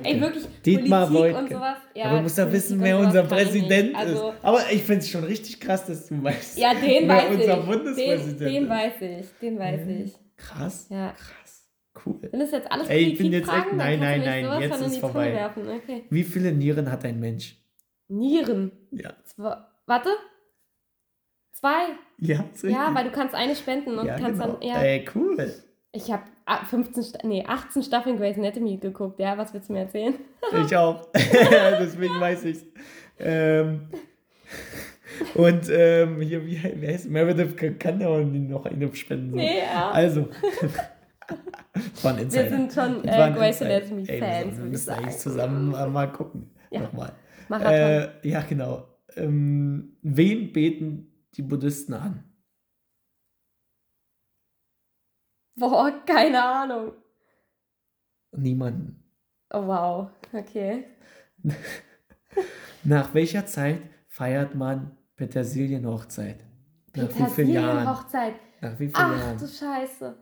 [0.03, 1.55] Ey, wirklich, Dietmar Politik und Wojtke.
[1.57, 1.77] sowas.
[1.95, 3.23] Ja, Aber du musst ja wissen, wer unser.
[3.25, 4.35] Präsident Also, ist.
[4.43, 6.57] Aber ich finde es schon richtig krass, dass du weißt.
[6.59, 7.65] Ja, den wer weiß unser ich.
[7.67, 8.71] Bundespräsident Den, den ist.
[8.71, 9.95] weiß ich, den weiß Ja.
[10.05, 10.13] ich.
[10.37, 10.87] Krass.
[10.89, 11.09] Ja.
[11.13, 11.64] Krass.
[12.05, 12.19] Cool.
[12.21, 15.49] Sind das jetzt alles Ey, ich bin jetzt echt- nein, nein, nein, jetzt ist vorbei.
[15.57, 16.05] Okay.
[16.11, 17.57] Wie viele Nieren hat ein Mensch?
[18.09, 18.73] Nieren.
[18.91, 19.13] Ja.
[19.25, 20.11] Zwei, warte.
[21.53, 21.87] Zwei.
[22.19, 22.73] Ja, ist richtig.
[22.73, 24.55] Ja, weil du kannst eine spenden und ja, kannst genau.
[24.55, 24.63] dann.
[24.63, 24.83] Ja.
[24.83, 25.53] Ey, cool.
[25.93, 26.25] Ich habe
[26.69, 29.21] 15, Sta- nee, 18 Staffeln Grey's Anatomy geguckt.
[29.21, 30.15] Ja, was willst du mir erzählen?
[30.67, 31.09] Ich auch.
[31.15, 32.67] Deswegen weiß ich's.
[33.19, 33.89] Ähm,
[35.35, 39.31] und ähm, hier, wie, heißt Meredith kann da noch eine spenden.
[39.31, 39.37] So.
[39.37, 39.91] Nee, ja.
[39.91, 40.29] Also.
[42.03, 42.49] war ein Wir Insider.
[42.49, 43.77] sind schon äh, Insider.
[43.77, 46.51] Anatomy Ey, wir Fans, Wir müssen eigentlich zusammen äh, mal gucken.
[46.71, 46.81] Ja.
[46.83, 47.13] Nochmal.
[47.49, 47.73] Marathon.
[47.73, 48.89] Äh, ja, genau.
[49.17, 52.25] Ähm, wen beten die Buddhisten an?
[55.57, 56.93] Boah, keine Ahnung.
[58.33, 59.05] Niemanden.
[59.51, 60.11] Oh, wow.
[60.33, 60.85] Okay.
[62.85, 66.45] Nach welcher Zeit feiert man Petersilienhochzeit?
[66.97, 67.89] Nach wie vielen Jahren?
[67.89, 68.35] Hochzeit.
[68.61, 69.39] Nach wie vielen Ach Jahren?
[69.39, 70.17] du Scheiße.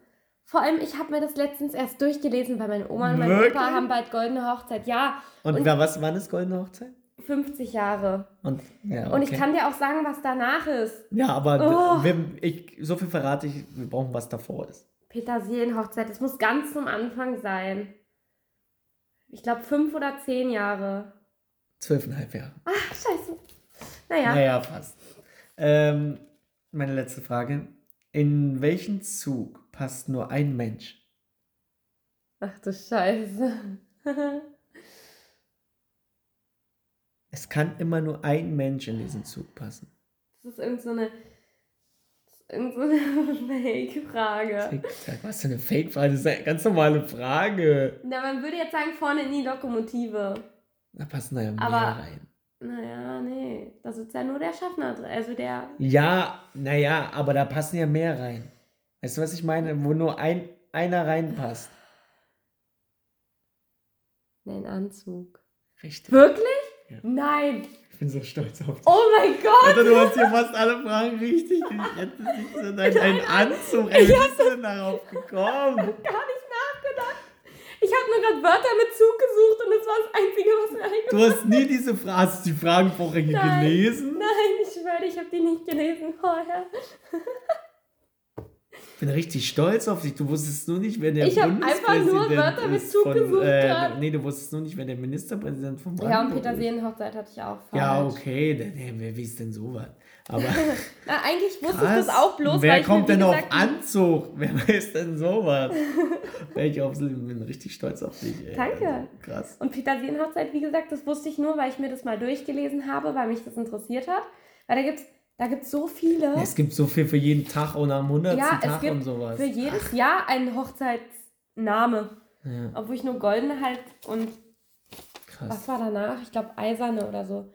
[0.44, 3.52] Vor allem, ich habe mir das letztens erst durchgelesen, weil meine Oma und mein Wirklich?
[3.52, 4.86] Opa haben bald goldene Hochzeit.
[4.86, 6.92] Ja, Und, und- was wann ist goldene Hochzeit?
[7.20, 8.26] 50 Jahre.
[8.42, 9.38] Und, ja, Und ich okay.
[9.38, 11.04] kann dir auch sagen, was danach ist.
[11.12, 12.04] Ja, aber Oh.
[12.04, 14.88] wir, ich, so viel verrate ich, wir brauchen was davor ist.
[15.08, 17.94] Petersilienhochzeit, das muss ganz zum Anfang sein.
[19.28, 21.12] Ich glaube fünf oder zehn Jahre.
[21.78, 22.52] Zwölfeinhalb Jahre.
[22.64, 23.36] Ach, scheiße.
[24.08, 24.98] Naja, Naja, fast.
[25.56, 26.18] Ähm,
[26.72, 27.68] meine letzte Frage.
[28.10, 30.98] In welchen Zug passt nur ein Mensch?
[32.40, 33.78] Ach du Scheiße.
[37.34, 39.90] Es kann immer nur ein Mensch in diesen Zug passen.
[40.42, 41.08] Das ist irgend so eine,
[42.50, 42.98] irgend so eine
[43.62, 44.82] Fake-Frage.
[44.82, 46.10] Fake- Was für eine Fake-Frage?
[46.10, 48.00] Das ist eine ganz normale Frage.
[48.04, 50.34] Na, man würde jetzt sagen, vorne in die Lokomotive.
[50.92, 52.26] Da passen da ja mehr Aber- rein.
[52.60, 53.72] Naja, nee.
[53.82, 55.06] Da sitzt ja nur der Schaffner drin.
[55.06, 55.70] Also der.
[55.78, 58.52] Ja, naja, aber da passen ja mehr rein.
[59.02, 59.84] Weißt du, was ich meine?
[59.84, 61.68] Wo nur ein, einer reinpasst.
[64.46, 65.40] Ein Anzug.
[65.82, 66.12] Richtig.
[66.12, 66.46] Wirklich?
[66.88, 66.98] Ja.
[67.02, 67.66] Nein.
[67.90, 68.86] Ich bin so stolz auf dich.
[68.86, 69.64] Oh mein Gott.
[69.64, 71.62] Alter, du hast hier fast alle Fragen richtig.
[71.68, 73.90] Ich hätte nicht so dein, ein Anzug.
[73.90, 75.76] Ey, wie bist du denn darauf gekommen?
[75.76, 77.22] Gar nicht nachgedacht.
[77.80, 80.84] Ich habe nur gerade Wörter mit Zug gesucht und das war das Einzige, was mir
[80.84, 83.60] eingefallen Du hast nie diese du die Fragenvorhänge Nein.
[83.64, 84.16] gelesen?
[84.16, 86.66] Nein, ich schwöre, ich habe die nicht gelesen vorher.
[89.02, 90.14] Ich bin richtig stolz auf dich.
[90.14, 93.42] Du wusstest nur nicht, wer der Ich hab einfach Bundespräsident nur Wörter mit ist von,
[93.42, 93.98] äh.
[93.98, 96.42] Nee, du wusstest nur nicht, wer der Ministerpräsident von Ja, und Brandenburg ist.
[96.44, 97.82] Petersilienhochzeit hatte ich auch falsch.
[97.82, 98.54] Ja, okay.
[98.54, 99.88] Der, der, wer weiß denn sowas?
[100.28, 100.44] Aber
[101.06, 101.98] Na, eigentlich wusste krass.
[101.98, 104.28] ich das auch bloß, wer weil ich kommt wie denn auf Anzug?
[104.36, 105.74] Wer weiß denn sowas?
[106.54, 108.36] Ich bin richtig stolz auf dich.
[108.46, 108.54] Ey.
[108.54, 108.86] Danke.
[108.86, 109.56] Also, krass.
[109.58, 113.16] Und Petersilienhochzeit, wie gesagt, das wusste ich nur, weil ich mir das mal durchgelesen habe,
[113.16, 114.22] weil mich das interessiert hat.
[114.68, 115.02] Weil da gibt's,
[115.42, 116.34] da gibt's so viele.
[116.40, 118.38] Es gibt so viel für jeden Tag und am 100.
[118.38, 119.36] Ja, es Tag gibt und sowas.
[119.36, 122.16] für jedes Jahr einen Hochzeitsname.
[122.44, 125.68] Ja, Obwohl ich nur goldene halt und was krass.
[125.68, 126.22] war danach?
[126.22, 127.52] Ich glaube eiserne oder so.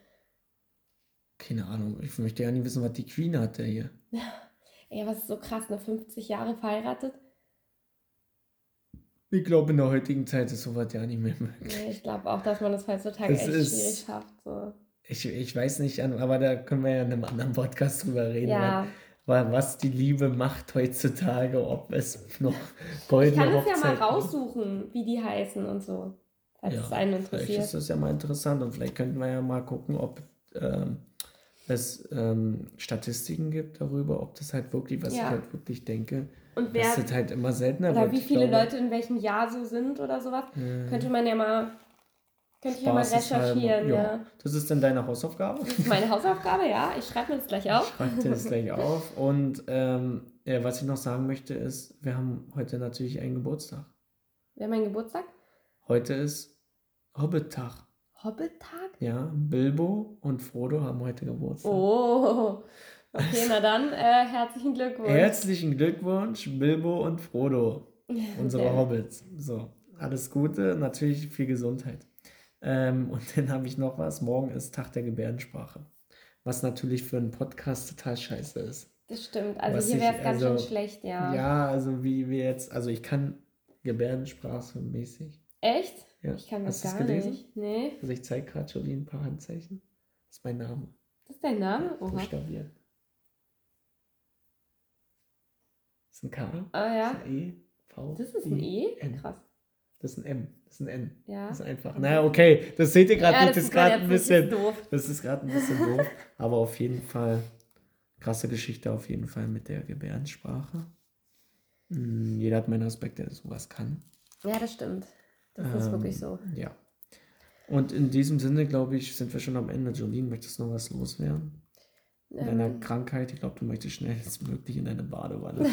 [1.37, 1.97] Keine Ahnung.
[2.01, 3.89] Ich möchte ja nicht wissen, was die Queen hatte hier.
[4.89, 5.79] Ey, was ist so krass, ne?
[5.79, 7.13] 50 Jahre verheiratet?
[9.29, 11.73] Ich glaube, in der heutigen Zeit ist sowas ja nicht mehr möglich.
[11.77, 14.41] Nee, ich glaube auch, dass man das heutzutage Es echt schwierig schafft.
[14.43, 14.73] So.
[15.09, 18.49] Ich, ich weiß nicht, aber da können wir ja in einem anderen Podcast drüber reden.
[18.49, 18.85] Ja,
[19.25, 22.51] Weil, was die Liebe macht heutzutage, ob es noch
[23.01, 26.13] ich goldene kann es ja mal raussuchen, wie die heißen und so.
[26.59, 27.73] Falls Ja, es einen Vielleicht ist interessiert.
[27.75, 30.21] das ja mal interessant und vielleicht könnten wir ja mal gucken, ob
[30.55, 30.97] ähm,
[31.67, 35.23] es ähm, Statistiken gibt darüber, ob das halt wirklich, was Ja.
[35.23, 38.11] ich halt wirklich denke, Und wer dass das halt immer seltener oder wird.
[38.13, 41.27] wie Ich viele glaube, Leute in welchem Jahr so sind oder sowas, äh, könnte man
[41.27, 41.71] ja mal,
[42.61, 43.89] könnte ich ja mal recherchieren.
[43.89, 44.25] Ja.
[44.41, 45.59] Das ist dann deine Hausaufgabe.
[45.63, 46.91] Das ist meine Hausaufgabe, ja.
[46.97, 47.93] Ich schreibe mir das gleich auf.
[47.95, 49.17] Schreib dir das gleich auf.
[49.17, 53.85] Und ähm, ja, was ich noch sagen möchte ist, wir haben heute natürlich einen Geburtstag.
[54.55, 55.25] Wir haben einen Geburtstag.
[55.87, 56.57] Heute ist
[57.15, 57.85] Hobbit-Tag.
[58.23, 58.99] Hobbit-Tag?
[58.99, 61.71] Ja, Bilbo und Frodo haben heute Geburtstag.
[61.71, 62.63] Oh.
[63.13, 65.09] Okay, na dann, äh, herzlichen Glückwunsch.
[65.09, 67.87] Herzlichen Glückwunsch, Bilbo und Frodo,
[68.39, 69.23] unsere Hobbits.
[69.37, 72.06] So, alles Gute, natürlich viel Gesundheit.
[72.61, 74.21] Ähm, und dann habe ich noch was.
[74.21, 75.85] Morgen ist Tag der Gebärdensprache.
[76.43, 78.93] Was natürlich für einen Podcast total scheiße ist.
[79.07, 79.59] Das stimmt.
[79.59, 81.33] Also Was hier wäre es ganz also, schön schlecht, ja.
[81.33, 81.67] Ja.
[81.69, 83.41] also wie wir jetzt, also ich kann
[83.83, 85.41] Gebärdensprache mäßig.
[85.61, 86.05] Echt?
[86.21, 86.35] Ja.
[86.35, 87.31] Ich kann das Hast gar gelesen?
[87.31, 87.55] nicht.
[87.55, 87.97] Nee.
[88.01, 89.81] Also ich zeige gerade schon ein paar Handzeichen.
[90.27, 90.93] Das ist mein Name.
[91.25, 91.97] Das ist dein Name?
[92.01, 92.11] Oha.
[92.11, 92.71] Buchstabiert.
[96.09, 96.69] Das ist ein K.
[96.71, 97.13] Ah ja.
[97.13, 97.53] Das ist ein E.
[97.87, 98.15] V.
[98.17, 98.97] Das ist ein E?
[98.99, 99.17] N.
[99.17, 99.46] Krass.
[99.99, 100.47] Das ist ein M.
[100.65, 101.11] Das ist ein N.
[101.25, 101.47] Ja.
[101.49, 101.97] Das ist einfach.
[101.97, 102.73] Naja, okay.
[102.77, 103.57] Das seht ihr gerade ja, nicht.
[103.57, 104.43] Das ist gerade ein bisschen.
[104.45, 104.87] ist doof.
[104.91, 106.05] Das ist gerade ein bisschen doof.
[106.37, 107.41] Aber auf jeden Fall.
[108.19, 110.85] Krasse Geschichte auf jeden Fall mit der Gebärdensprache.
[111.91, 114.01] Hm, Jeder hat meinen Aspekt, der sowas kann.
[114.43, 115.05] Ja, das stimmt.
[115.53, 116.39] Das ist Ähm, wirklich so.
[116.55, 116.75] Ja.
[117.67, 119.91] Und in diesem Sinne, glaube ich, sind wir schon am Ende.
[119.91, 121.61] Jolene, möchtest du noch was loswerden?
[122.29, 123.31] In deiner Ähm, Krankheit?
[123.33, 125.69] Ich glaube, du möchtest schnellstmöglich in deine Badewanne.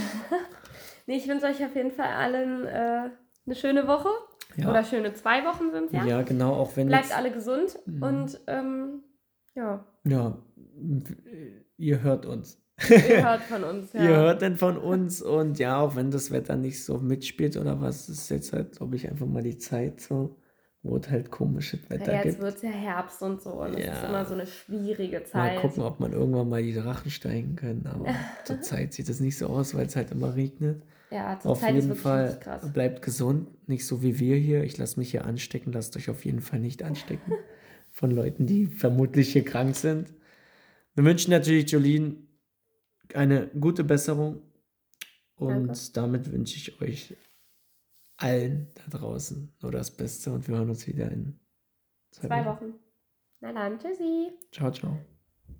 [1.06, 3.10] nee, ich wünsche euch auf jeden Fall allen äh,
[3.46, 4.08] eine schöne Woche.
[4.56, 6.04] Ja, Oder schöne zwei Wochen sind es ja.
[6.06, 8.02] ja genau, auch wenn Bleibt jetzt, alle gesund Mhm.
[8.02, 9.02] und ähm,
[9.54, 10.38] ja, Ja,
[11.76, 12.60] ihr hört uns.
[12.88, 13.92] ihr hört von uns.
[13.94, 14.02] Ja.
[14.02, 17.80] Ihr hört dann von uns und ja, auch wenn das Wetter nicht so mitspielt oder
[17.80, 20.36] was, ist jetzt halt, glaube ich, einfach mal die Zeit so,
[20.82, 22.40] wo es halt komisches Wetter ja, jetzt gibt.
[22.42, 23.92] wird es ja Herbst und so und es Ja.
[23.92, 25.60] ist immer so eine schwierige Mal Zeit.
[25.60, 28.06] gucken, ob man irgendwann mal die Drachen steigen können, aber
[28.44, 30.82] zurzeit sieht es nicht so aus, weil es halt immer regnet.
[31.10, 34.64] Ja, zur Auf Zeit ist jeden wirklich Fall bleibt gesund, nicht so wie wir hier.
[34.64, 37.32] Ich lasse mich hier anstecken, lasst euch auf jeden Fall nicht anstecken
[37.90, 40.12] von Leuten, die vermutlich hier krank sind.
[40.94, 42.16] Wir wünschen natürlich Jolene
[43.14, 44.42] eine gute Besserung
[45.36, 45.80] und Danke.
[45.92, 47.16] damit wünsche ich euch
[48.16, 51.38] allen da draußen nur das Beste und wir hören uns wieder in
[52.14, 52.74] Zwei Wochen.
[53.40, 54.32] Na dann, tschüssi.
[54.52, 55.13] Ciao, ciao.